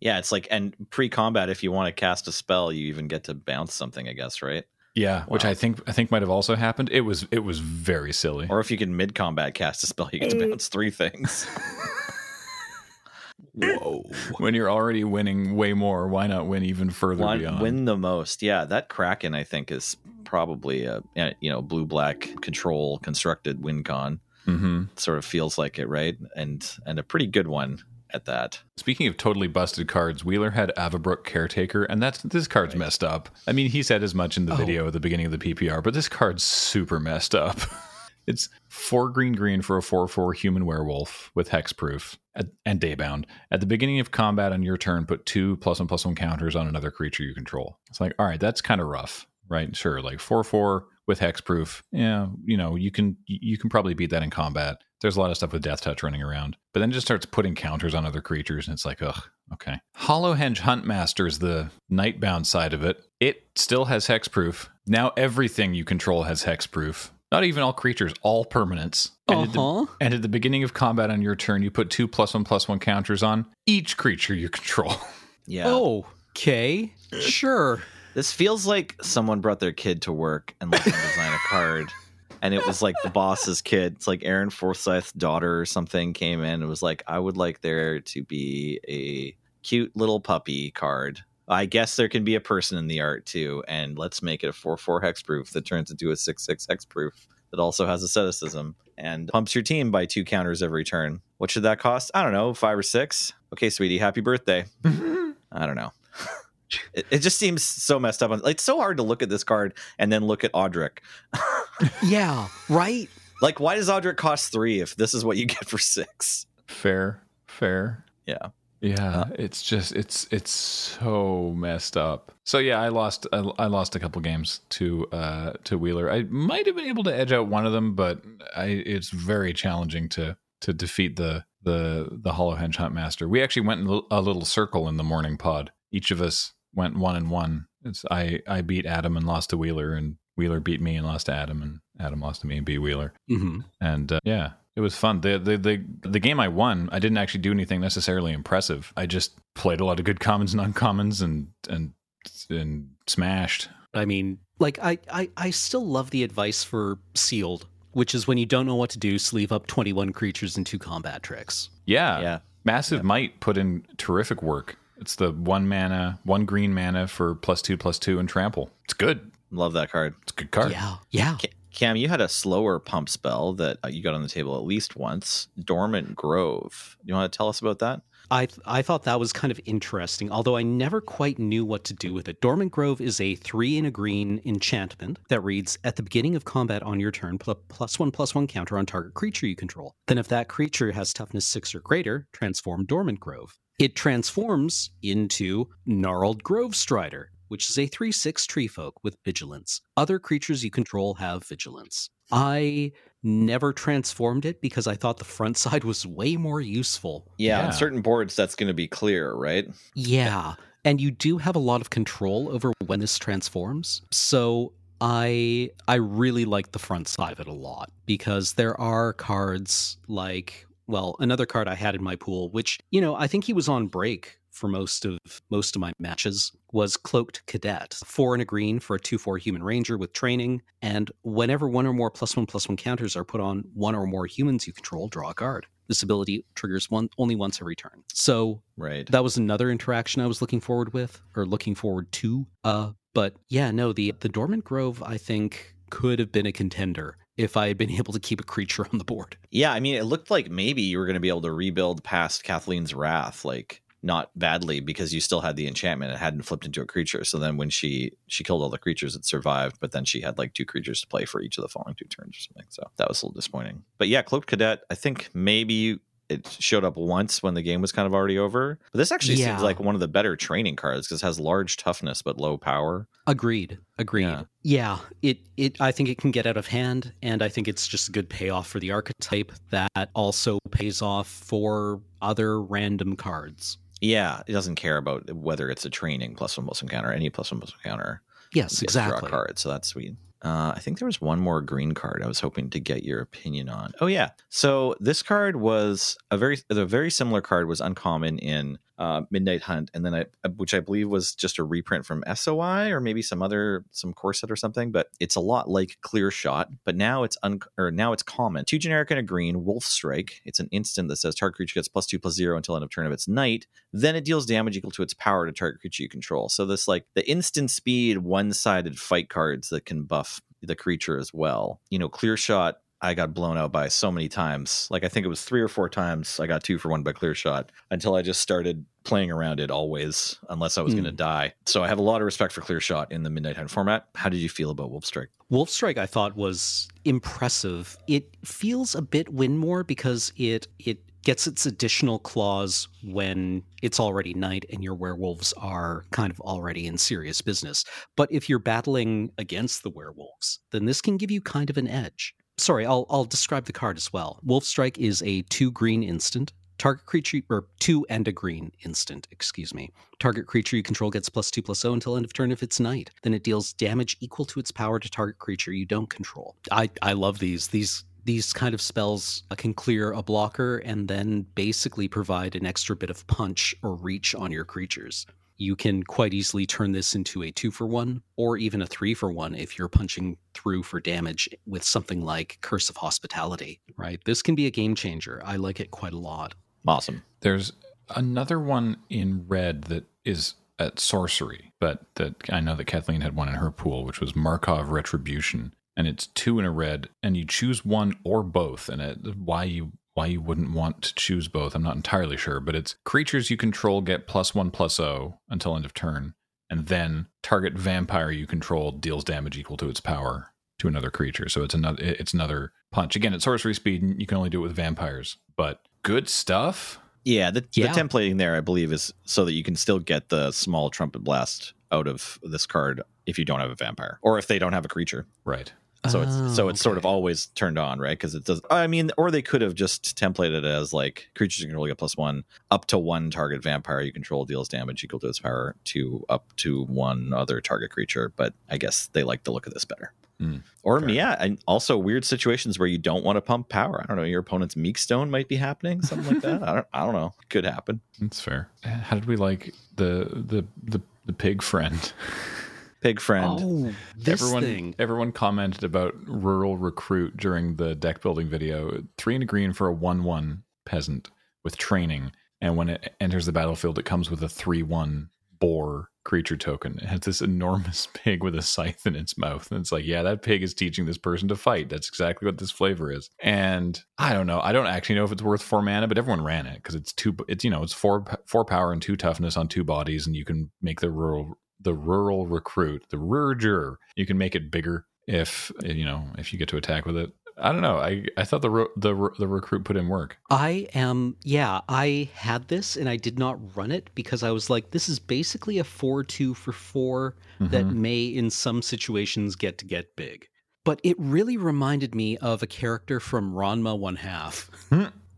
[0.00, 3.08] Yeah, it's like and pre combat if you want to cast a spell, you even
[3.08, 4.64] get to bounce something, I guess, right?
[4.94, 6.88] Yeah, which I think I think might have also happened.
[6.90, 8.46] It was it was very silly.
[8.48, 11.46] Or if you can mid combat cast a spell, you get to bounce three things.
[13.54, 14.04] Whoa.
[14.38, 17.60] when you're already winning way more, why not win even further One, beyond?
[17.60, 18.42] win the most.
[18.42, 23.62] Yeah, that Kraken I think is probably a yeah, you know blue black control constructed
[23.62, 24.20] win con.
[24.44, 26.16] hmm Sort of feels like it, right?
[26.36, 27.78] And and a pretty good one
[28.12, 28.60] at that.
[28.76, 33.28] Speaking of totally busted cards, Wheeler had Avabruck Caretaker, and that's this card's messed up.
[33.46, 34.56] I mean, he said as much in the Oh.
[34.56, 37.58] video at the beginning of the PPR, but this card's super messed up.
[38.26, 42.16] it's four green green for a four four human werewolf with hexproof
[42.64, 43.24] and daybound.
[43.50, 46.54] At the beginning of combat on your turn, put two plus one plus one counters
[46.56, 47.78] on another creature you control.
[47.90, 49.74] It's like, all right, that's kind of rough, right?
[49.76, 51.82] Sure, like four four with hexproof.
[51.90, 54.78] Yeah, you know, you can you can probably beat that in combat.
[55.00, 57.24] There's a lot of stuff with death touch running around, but then it just starts
[57.24, 59.80] putting counters on other creatures, and it's like, ugh, okay.
[59.96, 63.04] Hollowhenge Huntmaster is the nightbound side of it.
[63.20, 64.68] It still has hexproof.
[64.86, 67.10] Now everything you control has hexproof.
[67.30, 69.10] Not even all creatures, all permanents.
[69.28, 69.86] And, at the, Uh-huh.
[70.00, 72.66] and at the beginning of combat on your turn, you put two plus one plus
[72.66, 74.94] one counters on each creature you control.
[75.46, 75.64] Yeah.
[75.68, 76.92] Oh, okay.
[77.20, 77.82] Sure.
[78.14, 81.88] This feels like someone brought their kid to work and let them design a card.
[82.42, 83.94] And it was like the boss's kid.
[83.96, 87.60] It's like Aaron Forsythe's daughter or something came in and was like, I would like
[87.60, 91.20] there to be a cute little puppy card.
[91.48, 93.64] I guess there can be a person in the art too.
[93.66, 97.12] And let's make it a 4 4 hexproof that turns into a 6 6 hexproof
[97.50, 101.20] that also has asceticism and pumps your team by two counters every turn.
[101.38, 102.10] What should that cost?
[102.14, 103.32] I don't know, five or six.
[103.52, 104.66] Okay, sweetie, happy birthday.
[104.84, 105.92] I don't know.
[106.92, 108.30] It, it just seems so messed up.
[108.44, 110.98] It's so hard to look at this card and then look at Audric.
[112.02, 113.08] Yeah, right?
[113.40, 116.46] Like, why does Audric cost three if this is what you get for six?
[116.66, 118.04] Fair, fair.
[118.26, 118.48] Yeah.
[118.80, 122.32] Yeah, it's just it's it's so messed up.
[122.44, 126.10] So yeah, I lost I, I lost a couple games to uh to Wheeler.
[126.10, 128.22] I might have been able to edge out one of them, but
[128.56, 133.28] I it's very challenging to to defeat the the the Hollowhenge Huntmaster.
[133.28, 135.72] We actually went in a a little circle in the morning pod.
[135.90, 137.66] Each of us went one and one.
[137.84, 141.26] It's I I beat Adam and lost to Wheeler, and Wheeler beat me and lost
[141.26, 143.12] to Adam, and Adam lost to me and beat Wheeler.
[143.28, 145.20] hmm And uh, yeah, it was fun.
[145.20, 148.92] The, the the the game I won, I didn't actually do anything necessarily impressive.
[148.96, 151.92] I just played a lot of good commons and uncommons, and and
[152.48, 153.68] and smashed.
[153.94, 158.38] I mean, like I, I, I still love the advice for sealed, which is when
[158.38, 161.70] you don't know what to do, sleeve up 21 creatures and two combat tricks.
[161.86, 162.38] Yeah, Yeah.
[162.64, 164.76] Massive Might put in terrific work.
[165.00, 168.70] It's the one mana, one green mana for plus two, plus two, and trample.
[168.84, 169.30] It's good.
[169.50, 170.14] Love that card.
[170.22, 170.72] It's a good card.
[170.72, 170.96] Yeah.
[171.10, 171.36] Yeah.
[171.72, 174.64] Cam, you had a slower pump spell that uh, you got on the table at
[174.64, 175.48] least once.
[175.62, 176.96] Dormant Grove.
[177.04, 178.02] You want to tell us about that?
[178.30, 181.84] I th- I thought that was kind of interesting, although I never quite knew what
[181.84, 182.40] to do with it.
[182.40, 186.44] Dormant Grove is a three in a green enchantment that reads At the beginning of
[186.44, 189.56] combat on your turn, put a plus one plus one counter on target creature you
[189.56, 189.94] control.
[190.08, 193.56] Then, if that creature has toughness six or greater, transform Dormant Grove.
[193.78, 199.80] It transforms into Gnarled Grove Strider, which is a 3 6 tree folk with vigilance.
[199.96, 202.10] Other creatures you control have vigilance.
[202.32, 207.26] I never transformed it because I thought the front side was way more useful.
[207.38, 207.66] Yeah, Yeah.
[207.68, 209.66] on certain boards that's going to be clear, right?
[209.94, 210.54] Yeah.
[210.84, 214.02] And you do have a lot of control over when this transforms.
[214.10, 219.12] So I I really like the front side of it a lot because there are
[219.12, 223.44] cards like well, another card I had in my pool, which, you know, I think
[223.44, 225.18] he was on break for most of
[225.50, 227.94] most of my matches, was Cloaked Cadet.
[228.04, 231.86] Four and a green for a two four human ranger with training, and whenever one
[231.86, 234.72] or more plus one plus one counters are put on one or more humans you
[234.72, 235.66] control, draw a card.
[235.86, 238.02] This ability triggers one only once every turn.
[238.12, 239.06] So Right.
[239.10, 242.46] that was another interaction I was looking forward with or looking forward to.
[242.64, 247.16] Uh, but yeah, no, the the Dormant Grove I think could have been a contender
[247.38, 249.38] if I had been able to keep a creature on the board.
[249.50, 252.04] Yeah, I mean, it looked like maybe you were going to be able to rebuild
[252.04, 256.12] past Kathleen's Wrath, like not badly because you still had the enchantment.
[256.12, 257.24] It hadn't flipped into a creature.
[257.24, 259.78] So then when she she killed all the creatures, it survived.
[259.80, 262.04] But then she had like two creatures to play for each of the following two
[262.04, 262.66] turns or something.
[262.68, 263.82] So that was a little disappointing.
[263.96, 265.98] But yeah, Cloaked Cadet, I think maybe
[266.28, 268.78] it showed up once when the game was kind of already over.
[268.92, 269.48] But this actually Yeah.
[269.52, 272.58] seems like one of the better training cards because it has large toughness but low
[272.58, 273.08] power.
[273.26, 273.78] Agreed.
[273.98, 274.24] Agreed.
[274.24, 274.42] Yeah.
[274.62, 274.98] Yeah.
[275.22, 278.08] it it I think it can get out of hand and I think it's just
[278.08, 283.78] a good payoff for the archetype that also pays off for other random cards.
[284.00, 287.30] Yeah, it doesn't care about whether it's a training plus one plus one counter, any
[287.30, 288.22] plus one plus encounter.
[288.54, 289.18] Yes, exactly.
[289.20, 290.14] draw a card, so that's sweet.
[290.42, 293.20] Uh, I think there was one more green card I was hoping to get your
[293.20, 293.92] opinion on.
[294.00, 298.78] Oh yeah, so this card was a very the very similar card was uncommon in
[298.98, 302.90] uh, Midnight Hunt, and then I, which I believe was just a reprint from SOI
[302.90, 304.90] or maybe some other some core set or something.
[304.90, 308.64] But it's a lot like Clear Shot, but now it's un or now it's common.
[308.64, 309.64] Two generic and a green.
[309.64, 310.42] Wolf Strike.
[310.44, 312.90] It's an instant that says target creature gets plus two plus zero until end of
[312.90, 313.66] turn of its night.
[313.92, 316.48] Then it deals damage equal to its power to target creature you control.
[316.48, 321.18] So this like the instant speed one sided fight cards that can buff the creature
[321.18, 321.80] as well.
[321.90, 322.78] You know, Clear Shot.
[323.00, 324.88] I got blown out by so many times.
[324.90, 327.12] Like I think it was three or four times I got two for one by
[327.12, 330.98] Clear Shot until I just started playing around it always, unless I was Hmm.
[331.00, 331.54] going to die.
[331.66, 334.08] So I have a lot of respect for Clear Shot in the Midnight Hunt format.
[334.16, 335.30] How did you feel about Wolf Strike?
[335.48, 337.96] Wolf Strike I thought was impressive.
[338.08, 344.32] It feels a bit Winmore because it it gets its additional clause when it's already
[344.34, 347.84] night and your werewolves are kind of already in serious business.
[348.16, 351.86] But if you're battling against the werewolves, then this can give you kind of an
[351.88, 352.34] edge.
[352.58, 354.40] Sorry, I'll I'll describe the card as well.
[354.42, 356.52] Wolf Strike is a two green instant.
[356.76, 359.90] Target creature or two and a green instant, excuse me.
[360.20, 362.78] Target creature you control gets plus two plus zero until end of turn if it's
[362.78, 363.10] night.
[363.22, 366.56] Then it deals damage equal to its power to target creature you don't control.
[366.70, 367.68] I I love these.
[367.68, 372.94] These these kind of spells can clear a blocker and then basically provide an extra
[372.94, 375.26] bit of punch or reach on your creatures.
[375.58, 379.12] You can quite easily turn this into a two for one or even a three
[379.12, 384.20] for one if you're punching through for damage with something like Curse of Hospitality, right?
[384.24, 385.42] This can be a game changer.
[385.44, 386.54] I like it quite a lot.
[386.86, 387.24] Awesome.
[387.40, 387.72] There's
[388.14, 393.34] another one in red that is at sorcery, but that I know that Kathleen had
[393.34, 397.36] one in her pool, which was Markov Retribution, and it's two in a red, and
[397.36, 398.88] you choose one or both.
[398.88, 402.58] And it, why you why you wouldn't want to choose both, I'm not entirely sure,
[402.58, 406.34] but it's creatures you control get plus one plus O until end of turn,
[406.68, 410.48] and then target vampire you control deals damage equal to its power
[410.80, 411.48] to another creature.
[411.48, 413.14] So it's another it's another punch.
[413.14, 416.98] Again, at sorcery speed, and you can only do it with vampires, but good stuff.
[417.24, 417.92] Yeah, the, Yeah.
[417.92, 421.20] the templating there, I believe, is so that you can still get the small trumpet
[421.22, 424.72] blast out of this card if you don't have a vampire or if they don't
[424.72, 425.26] have a creature.
[425.44, 425.72] Right.
[426.08, 428.16] So it's so Oh, it's sort of always turned on, right?
[428.16, 428.60] Because it does.
[428.70, 431.98] I mean, or they could have just templated it as like creatures you control get
[431.98, 435.74] plus one up to one target vampire you control deals damage equal to its power
[435.84, 438.32] to up to one other target creature.
[438.36, 440.12] But I guess they like the look of this better.
[440.40, 441.08] Mm, or fair.
[441.08, 444.00] yeah, and also weird situations where you don't want to pump power.
[444.00, 444.22] I don't know.
[444.22, 446.62] Your opponent's meek stone might be happening, something like that.
[446.68, 446.86] I don't.
[446.92, 447.34] I don't know.
[447.48, 448.00] Could happen.
[448.20, 448.68] That's fair.
[448.84, 452.12] How did we like the the the, the pig friend?
[453.00, 453.60] Pig friend.
[453.62, 454.94] Oh, this everyone thing.
[454.98, 459.02] everyone commented about rural recruit during the deck building video.
[459.16, 461.30] Three and a green for a one one peasant
[461.62, 465.30] with training, and when it enters the battlefield, it comes with a three one
[465.60, 466.98] boar creature token.
[466.98, 470.22] It has this enormous pig with a scythe in its mouth, and it's like, yeah,
[470.22, 471.88] that pig is teaching this person to fight.
[471.88, 473.30] That's exactly what this flavor is.
[473.40, 474.60] And I don't know.
[474.60, 477.12] I don't actually know if it's worth four mana, but everyone ran it because it's
[477.12, 477.36] two.
[477.48, 480.44] It's you know, it's four four power and two toughness on two bodies, and you
[480.44, 483.96] can make the rural the rural recruit, the Rurger.
[484.16, 487.32] You can make it bigger if you know if you get to attack with it.
[487.60, 487.98] I don't know.
[487.98, 490.38] I I thought the the the recruit put in work.
[490.48, 494.70] I am, yeah, I had this and I did not run it because I was
[494.70, 497.92] like, this is basically a 4 2 for 4 that Mhm.
[497.94, 500.46] may, in some situations, get to get big.
[500.84, 504.70] But it really reminded me of a character from Ranma One Half.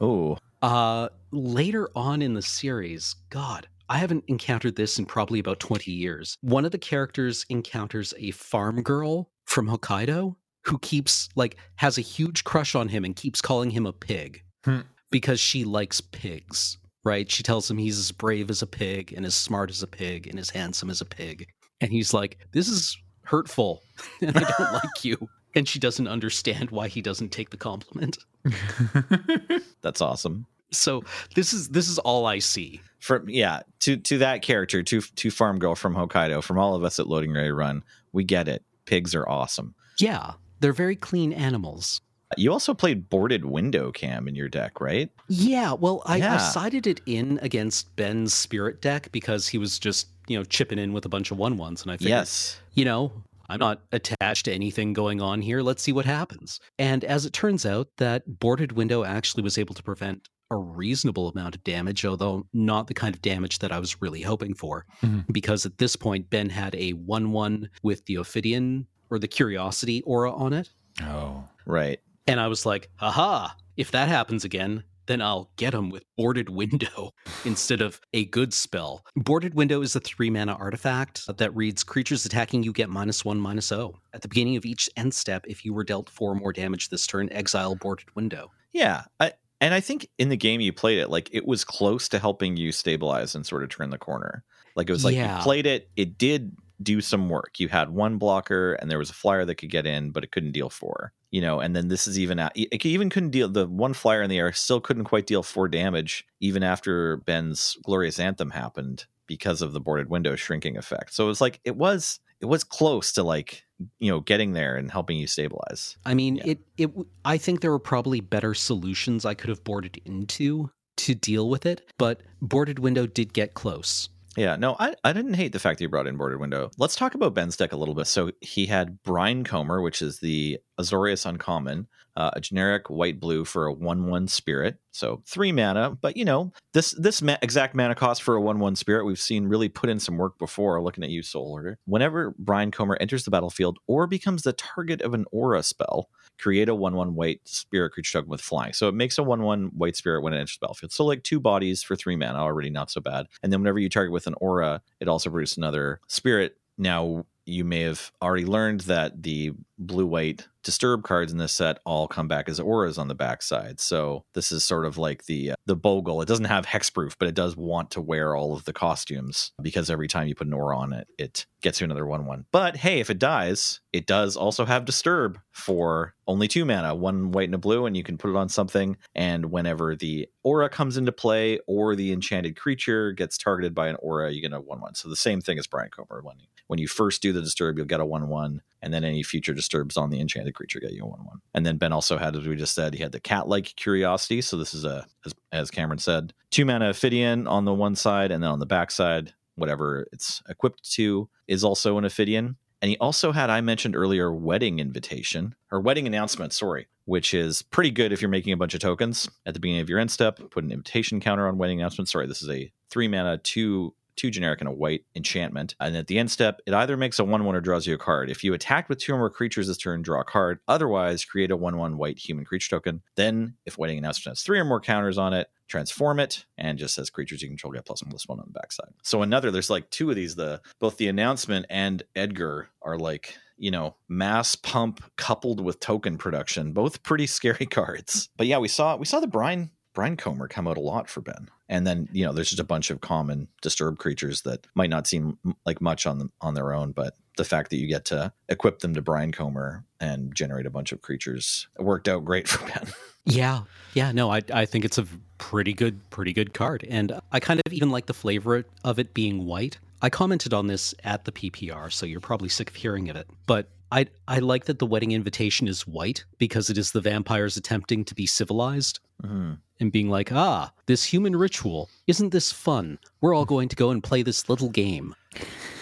[0.00, 5.58] Oh, Uh, later on in the series, God, I haven't encountered this in probably about
[5.60, 6.36] 20 years.
[6.42, 12.02] One of the characters encounters a farm girl from Hokkaido who keeps, like, has a
[12.02, 14.80] huge crush on him and keeps calling him a pig Hmm.
[15.10, 17.28] because she likes pigs, right?
[17.30, 20.28] She tells him he's as brave as a pig and as smart as a pig
[20.28, 21.48] and as handsome as a pig.
[21.80, 23.82] And he's like, This is hurtful
[24.20, 25.28] and I don't like you.
[25.56, 28.18] And she doesn't understand why he doesn't take the compliment.
[29.82, 30.46] that's awesome.
[30.70, 31.02] So
[31.34, 32.80] this is this is all I see.
[33.00, 36.84] For yeah, to to that character, to to farm girl from Hokkaido, from all of
[36.84, 37.82] us at Loading Ready Run,
[38.12, 38.62] we get it.
[38.84, 39.74] Pigs are awesome.
[39.98, 42.00] Yeah, they're very clean animals.
[42.36, 45.10] You also played boarded window cam in your deck, right?
[45.28, 50.08] Yeah, well, I, I sided it in against Ben's spirit deck because he was just
[50.28, 52.60] you know chipping in with a bunch of one ones, and I figured, Yes.
[52.74, 53.10] you know,
[53.48, 55.60] I'm not attached to anything going on here.
[55.62, 56.60] Let's see what happens.
[56.78, 61.28] And as it turns out, that boarded window actually was able to prevent a reasonable
[61.28, 64.84] amount of damage, although not the kind of damage that I was really hoping for.
[65.02, 65.24] Mhm.
[65.32, 70.02] Because at this point, Ben had a 1 1 with the Ophidian or the Curiosity
[70.02, 70.70] aura on it.
[71.02, 72.00] oh, Right.
[72.26, 76.48] And I was like, haha, if that happens again, then I'll get him with Boarded
[76.50, 77.12] Window
[77.44, 79.04] instead of a good spell.
[79.16, 83.40] Boarded Window is a three mana artifact that reads creatures attacking you get minus one,
[83.40, 83.96] minus O.
[84.12, 87.06] At the beginning of each end step, if you were dealt four more damage this
[87.06, 88.50] turn, exile Boarded Window.
[88.72, 89.02] Yeah.
[89.18, 92.18] I, and I think in the game you played it, like it was close to
[92.18, 94.42] helping you stabilize and sort of turn the corner.
[94.76, 95.36] Like it was like Yeah.
[95.38, 97.60] you played it, it did do some work.
[97.60, 100.32] You had one blocker and there was a flyer that could get in, but it
[100.32, 101.12] couldn't deal four.
[101.30, 104.22] You know, and then this is even at, it even couldn't deal the one flyer
[104.22, 109.04] in the air still couldn't quite deal four damage even after Ben's glorious anthem happened
[109.26, 111.14] because of the boarded window shrinking effect.
[111.14, 113.64] So it was like it was it was close to like
[113.98, 115.96] you know getting there and helping you stabilize.
[116.04, 116.46] I mean, Yeah.
[116.46, 116.90] it, it,
[117.24, 121.64] I think there were probably better solutions I could have boarded into to deal with
[121.66, 124.08] it, but Boarded Window did get close.
[124.36, 126.70] Yeah, no, I, I didn't hate the fact that you brought in Boarded Window.
[126.78, 128.06] Let's talk about Ben's deck a little bit.
[128.06, 131.88] So he had Brine Comber, which is the Azorius Uncommon,
[132.20, 134.76] uh, a generic white blue for a 1 1 spirit.
[134.92, 138.58] So three mana, but you know, this this ma- exact mana cost for a 1
[138.58, 141.78] 1 spirit we've seen really put in some work before looking at you, Soul Order.
[141.86, 146.68] Whenever Brine Comber enters the battlefield or becomes the target of an aura spell, create
[146.68, 148.74] a 1 1 white spirit creature token with flying.
[148.74, 150.92] So it makes a 1 1 white spirit when it enters the battlefield.
[150.92, 153.28] So like two bodies for three mana, already not so bad.
[153.42, 156.58] And then whenever you target with an aura, it also produces another spirit.
[156.76, 161.78] Now, you may have already learned that the blue white disturb cards in this set
[161.86, 163.80] all come back as auras on the backside.
[163.80, 166.20] So this is sort of like the uh, the bogle.
[166.20, 169.90] It doesn't have hexproof, but it does want to wear all of the costumes because
[169.90, 172.44] every time you put an aura on it, it gets you another one one.
[172.52, 177.32] But hey, if it dies, it does also have disturb for only two mana, one
[177.32, 178.96] white and a blue, and you can put it on something.
[179.14, 183.96] And whenever the aura comes into play or the enchanted creature gets targeted by an
[183.96, 184.94] aura, you get a one one.
[184.94, 186.20] So the same thing as Brine Comber.
[186.22, 189.02] When you, when you first do the disturb, you'll get a one one, and then
[189.02, 191.40] any future disturbs on the enchanted creature get you a one one.
[191.52, 194.40] And then Ben also had, as we just said, he had the cat like curiosity.
[194.40, 198.30] So this is a as, as Cameron said, two mana Ophidian on the one side,
[198.30, 202.54] and then on the back side, whatever it's equipped to is also an Ophidian.
[202.80, 207.62] And he also had, I mentioned earlier, wedding invitation or wedding announcement, sorry, which is
[207.62, 210.12] pretty good if you're making a bunch of tokens at the beginning of your end
[210.12, 210.38] step.
[210.50, 212.08] Put an invitation counter on wedding announcement.
[212.08, 215.74] Sorry, this is a three mana, two two generic and a white enchantment.
[215.80, 217.98] And at the end step, it either makes a 1 1 or draws you a
[217.98, 218.28] card.
[218.28, 220.58] If you attack with two or more creatures this turn, draw a card.
[220.68, 223.00] Otherwise, create a 1 1 white human creature token.
[223.16, 226.94] Then, if Wedding Announcement has three or more counters on it, transform it and just
[226.94, 228.92] says creatures you control get plus one plus one on the backside.
[229.02, 230.34] So another, there's like two of these.
[230.34, 236.18] The both the announcement and Edgar are like you know mass pump coupled with token
[236.18, 238.28] production, both pretty scary cards.
[238.36, 241.20] But yeah, we saw we saw the brine brine comber come out a lot for
[241.20, 241.48] Ben.
[241.70, 245.06] And then you know there's just a bunch of common disturbed creatures that might not
[245.06, 248.32] seem like much on them on their own, but the fact that you get to
[248.48, 252.66] equip them to brine comber and generate a bunch of creatures worked out great for
[252.66, 252.92] Ben.
[253.24, 253.62] Yeah,
[253.94, 255.06] yeah, no, I I think it's a
[255.38, 259.14] pretty good pretty good card, and I kind of even like the flavor of it
[259.14, 259.78] being white.
[260.02, 263.28] I commented on this at the PPR, so you're probably sick of hearing of it,
[263.46, 267.56] but I I like that the wedding invitation is white because it is the vampires
[267.56, 269.52] attempting to be civilized Mm-hmm.
[269.80, 272.98] And being like, ah, this human ritual isn't this fun?
[273.20, 275.14] We're all going to go and play this little game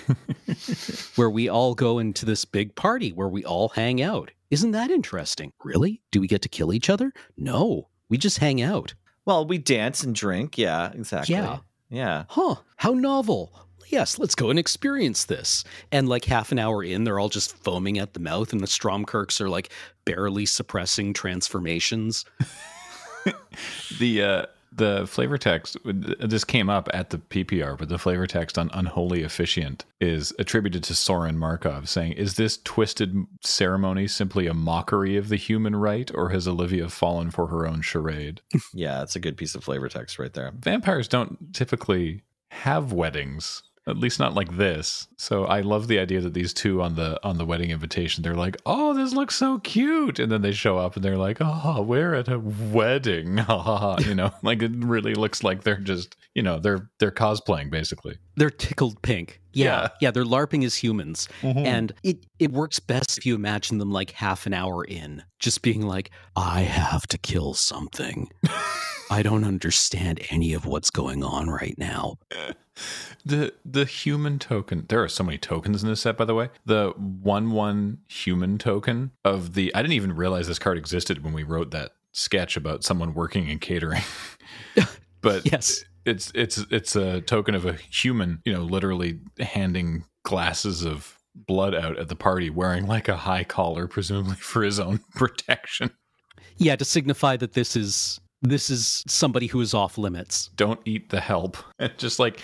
[1.17, 4.31] where we all go into this big party where we all hang out.
[4.51, 5.53] Isn't that interesting?
[5.63, 6.01] Really?
[6.11, 7.13] Do we get to kill each other?
[7.37, 8.95] No, we just hang out.
[9.27, 10.57] Well, we dance and drink.
[10.57, 11.35] Yeah, exactly.
[11.35, 11.59] Yeah.
[11.91, 12.25] Yeah.
[12.29, 13.53] Huh, how novel.
[13.89, 15.65] Yes, let's go and experience this.
[15.91, 18.67] And like half an hour in, they're all just foaming at the mouth, and the
[18.67, 19.71] Stromkirks are like
[20.05, 22.25] barely suppressing transformations.
[23.99, 28.59] the uh, the flavor text this came up at the PPR, but the flavor text
[28.59, 34.55] on unholy officiant is attributed to Sorin Markov, saying, "Is this twisted ceremony simply a
[34.55, 38.41] mockery of the human rite, or has Olivia fallen for her own charade?"
[38.75, 40.53] Yeah, it's a good piece of flavor text right there.
[40.55, 45.09] Vampires don't typically have weddings at least not like this.
[45.17, 48.35] So I love the idea that these two on the on the wedding invitation, they're
[48.35, 51.83] like, "Oh, this looks so cute," and then they show up and they're like, "Oh,
[51.83, 53.39] we're at a wedding,"
[54.01, 58.19] you know, like it really looks like they're just, you know, they're they're cosplaying basically.
[58.37, 59.41] They're tickled pink.
[59.59, 59.89] Yeah, Yeah.
[60.01, 61.67] yeah, they're larping as humans, Mm-hmm.
[61.67, 65.63] and it it works best if you imagine them like half an hour in, just
[65.63, 68.31] being like, "I have to kill something."
[69.11, 72.17] I don't understand any of what's going on right now.
[73.25, 74.85] The the human token.
[74.89, 76.51] There are so many tokens in this set, by the way.
[76.67, 79.75] The one one human token of the.
[79.75, 83.49] I didn't even realize this card existed when we wrote that sketch about someone working
[83.49, 84.03] in catering.
[85.23, 85.85] but Yes.
[86.05, 91.75] It's it's it's a token of a human, you know, literally handing glasses of blood
[91.75, 95.91] out at the party, wearing like a high collar, presumably for his own protection.
[96.57, 100.51] Yeah, to signify that this is this is somebody who is off limits.
[100.57, 101.57] Don't eat the help.
[101.79, 102.41] And just like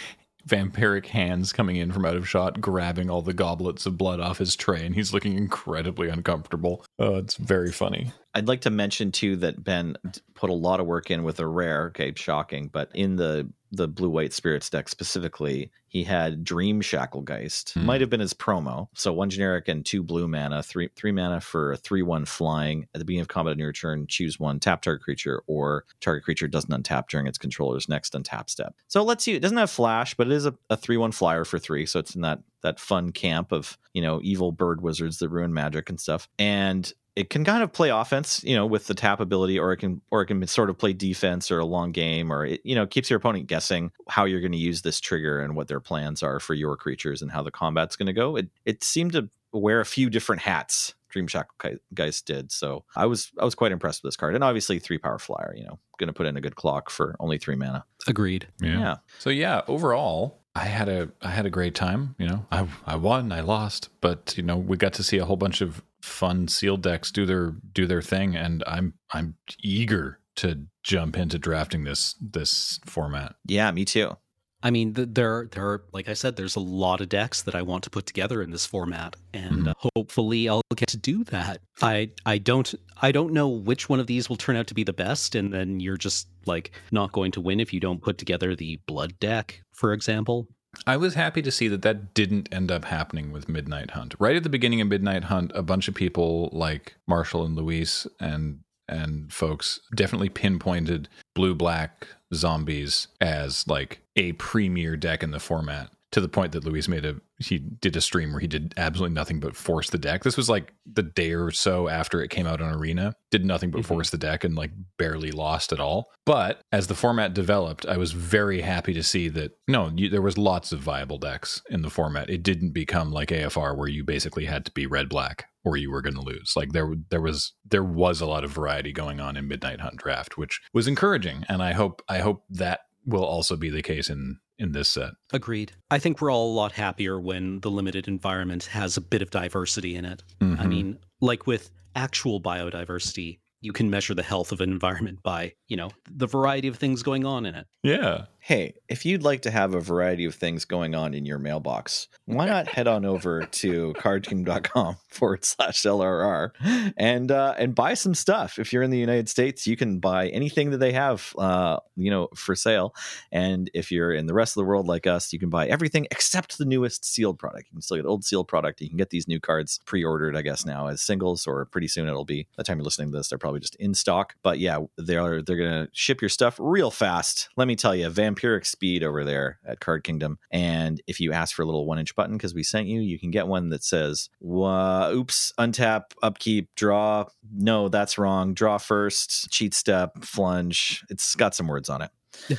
[0.46, 4.38] vampiric hands coming in from out of shot, grabbing all the goblets of blood off
[4.38, 6.84] his tray, and he's looking incredibly uncomfortable.
[6.98, 8.12] Oh, it's very funny.
[8.34, 9.96] I'd like to mention too that Ben
[10.34, 11.86] put a lot of work in with a rare.
[11.86, 17.74] Okay, shocking, but in the the blue white spirits deck specifically, he had Dreamshackle Geist.
[17.74, 17.86] Hmm.
[17.86, 18.88] Might have been his promo.
[18.94, 22.86] So one generic and two blue mana, three three mana for a three one flying.
[22.94, 26.24] At the beginning of combat on your turn, choose one tap target creature, or target
[26.24, 28.74] creature doesn't untap during its controller's next untap step.
[28.88, 29.36] So it lets you.
[29.36, 31.86] It doesn't have flash, but it is a, a three one flyer for three.
[31.86, 35.54] So it's in that that fun camp of you know evil bird wizards that ruin
[35.54, 36.28] magic and stuff.
[36.38, 39.76] And it can kind of play offense, you know, with the tap ability, or it
[39.76, 42.74] can or it can sort of play defense or a long game, or it you
[42.74, 45.80] know keeps your opponent guessing how you're going to use this trigger and what their
[45.80, 48.36] plans are for your creatures and how the combat's going to go.
[48.36, 50.94] It it seemed to wear a few different hats.
[51.08, 52.84] Dream Shackle guys did so.
[52.96, 55.54] I was I was quite impressed with this card, and obviously three power flyer.
[55.56, 57.84] You know, going to put in a good clock for only three mana.
[58.08, 58.48] Agreed.
[58.60, 62.16] Yeah, So yeah, overall, I had a I had a great time.
[62.18, 65.24] You know, I I won, I lost, but you know, we got to see a
[65.24, 70.20] whole bunch of fun seal decks do their do their thing, and I'm I'm eager
[70.36, 73.34] to jump into drafting this this format.
[73.46, 74.16] yeah, me too.
[74.62, 77.54] I mean, th- there, there are, like I said, there's a lot of decks that
[77.54, 79.68] I want to put together in this format, and Mhm.
[79.68, 81.60] uh, hopefully, I'll get to do that.
[81.82, 84.82] I, I don't, I don't know which one of these will turn out to be
[84.82, 88.16] the best, and then you're just like not going to win if you don't put
[88.16, 90.48] together the blood deck, for example.
[90.86, 94.14] I was happy to see that that didn't end up happening with Midnight Hunt.
[94.18, 98.06] Right at the beginning of Midnight Hunt, a bunch of people like Marshall and Luis
[98.20, 105.40] and and folks definitely pinpointed blue black zombies as like a premier deck in the
[105.40, 108.72] format to the point that Luis made a he did a stream where he did
[108.76, 110.22] absolutely nothing but force the deck.
[110.22, 113.14] This was like the day or so after it came out on Arena.
[113.32, 113.86] Did nothing but Mhm.
[113.86, 116.12] force the deck and like barely lost at all.
[116.24, 120.22] But as the format developed, I was very happy to see that no, you, there
[120.22, 122.30] was lots of viable decks in the format.
[122.30, 125.90] It didn't become like AFR where you basically had to be red black or you
[125.90, 126.52] were going to lose.
[126.54, 129.96] Like there there was there was a lot of variety going on in Midnight Hunt
[129.96, 134.08] draft, which was encouraging and I hope I hope that will also be the case
[134.08, 135.12] in in this set.
[135.32, 135.72] Agreed.
[135.90, 139.30] I think we're all a lot happier when the limited environment has a bit of
[139.30, 140.22] diversity in it.
[140.40, 140.68] I Mhm.
[140.68, 145.76] mean, like with actual biodiversity, you can measure the health of an environment by, you
[145.76, 147.66] know, the variety of things going on in it.
[147.82, 148.26] yeah.
[148.46, 152.08] Hey, if you'd like to have a variety of things going on in your mailbox,
[152.26, 156.50] why not head on over to cardkingdom.com forward slash LRR
[156.98, 158.58] and uh, and buy some stuff.
[158.58, 162.10] If you're in the United States, you can buy anything that they have, uh, you
[162.10, 162.94] know, for sale.
[163.32, 166.06] And if you're in the rest of the world like us, you can buy everything
[166.10, 167.68] except the newest sealed product.
[167.70, 168.82] You can still get old sealed product.
[168.82, 172.08] You can get these new cards pre-ordered, I guess now as singles, or pretty soon
[172.08, 172.42] it'll be.
[172.42, 174.34] By the time you're listening to this, they're probably just in stock.
[174.42, 177.48] But yeah, they're they're gonna ship your stuff real fast.
[177.56, 180.38] Let me tell you, vampiric speed over there at Card Kingdom.
[180.50, 183.18] And if you ask for a little one inch button because we sent you, you
[183.18, 188.54] can get one that says, "Oops, untap, upkeep, draw." No, that's wrong.
[188.54, 191.02] Draw first, cheat step, flunge.
[191.10, 192.10] It's got some words on it.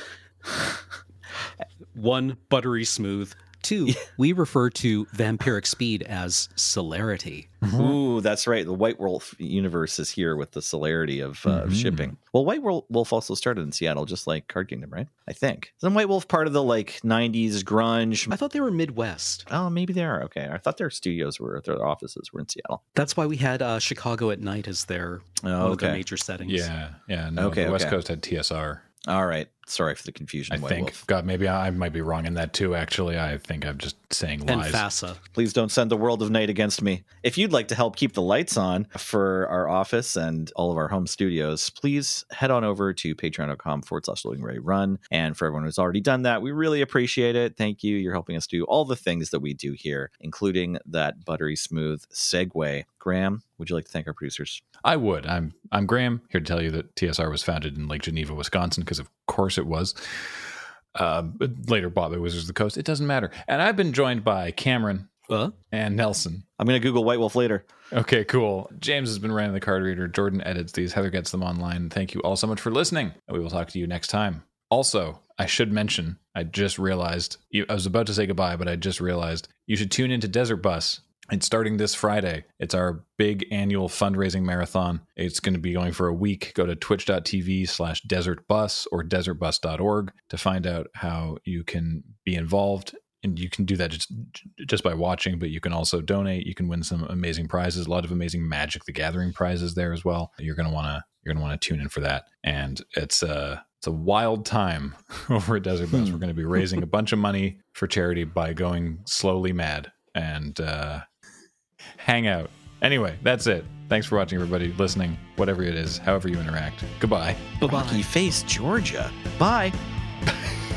[1.94, 3.32] One, buttery smooth.
[3.66, 7.48] Two, we refer to vampiric speed as celerity.
[7.74, 8.64] Ooh, that's right.
[8.64, 11.82] The White Wolf universe is here with the celerity of, uh, of Mhm.
[11.82, 12.16] shipping.
[12.32, 15.08] Well, White Wolf Wolf also started in Seattle, just like Card Kingdom, right?
[15.26, 15.72] I think.
[15.80, 18.30] Isn't White Wolf part of the like '90s grunge?
[18.32, 19.44] I thought they were Midwest.
[19.50, 20.22] Oh, maybe they are.
[20.24, 22.84] Okay, I thought their studios were, their offices were in Seattle.
[22.94, 25.98] That's why we had uh, Chicago at night as their Oh, one of their okay.
[25.98, 26.52] major settings.
[26.52, 26.90] Yeah.
[27.08, 27.30] Yeah.
[27.30, 27.96] No, Okay, the West okay.
[27.96, 28.82] Coast had TSR.
[29.08, 29.48] All right.
[29.68, 30.56] Sorry for the confusion.
[30.56, 30.86] I White think.
[30.86, 31.06] Wolf.
[31.06, 32.74] God, maybe I might be wrong in that too.
[32.74, 34.50] Actually, I think I'm just saying lies.
[34.50, 34.72] And lies.
[34.72, 35.16] FASA.
[35.32, 37.04] Please don't send the world of night against me.
[37.24, 40.76] If you'd like to help keep the lights on for our office and all of
[40.76, 44.98] our home studios, please head on over to patreon.com forward slash loading ready run.
[45.10, 47.56] And for everyone who's already done that, we really appreciate it.
[47.56, 47.96] Thank you.
[47.96, 52.04] You're helping us do all the things that we do here, including that buttery smooth
[52.12, 52.84] segue.
[52.98, 54.62] Graham, would you like to thank our producers?
[54.84, 55.26] I would.
[55.26, 58.82] I'm I'm Graham here to tell you that TSR was founded in Lake Geneva, Wisconsin,
[58.82, 59.94] because of course it was.
[60.94, 61.24] Uh,
[61.68, 62.78] later bought by Wizards of the Coast.
[62.78, 63.30] It doesn't matter.
[63.46, 66.44] And I've been joined by Cameron Uh, and Nelson.
[66.58, 67.66] I'm going to Google White Wolf later.
[67.92, 68.70] Okay, cool.
[68.78, 70.08] James has been running the card reader.
[70.08, 70.92] Jordan edits these.
[70.92, 71.90] Heather gets them online.
[71.90, 73.12] Thank you all so much for listening.
[73.28, 74.44] We will talk to you next time.
[74.70, 77.36] Also, I should mention, I just realized,
[77.68, 80.56] I was about to say goodbye, but I just realized you should tune into Desert
[80.56, 81.00] Bus.
[81.30, 82.44] It's starting this Friday.
[82.60, 85.00] It's our big annual fundraising marathon.
[85.16, 86.52] It's going to be going for a week.
[86.54, 92.94] Go to twitch.tv slash desertbus or desertbus.org to find out how you can be involved.
[93.22, 94.12] And you can do that just
[94.68, 96.46] just by watching but you can also donate.
[96.46, 99.92] You can win some amazing prizes a lot of amazing magic the gathering prizes there
[99.92, 100.32] as well.
[100.38, 102.26] You're going to want to you're going to want to tune in for that.
[102.44, 104.94] And it's a it's a wild time
[105.28, 106.10] over at desert bus.
[106.10, 109.90] We're going to be raising a bunch of money for charity by going slowly mad.
[110.14, 111.00] And uh
[112.06, 112.48] hang out
[112.82, 117.34] anyway that's it thanks for watching everybody listening whatever it is however you interact goodbye
[117.60, 117.80] bye bye.
[117.82, 119.10] Rocky Face, Georgia.
[119.40, 119.72] Bye.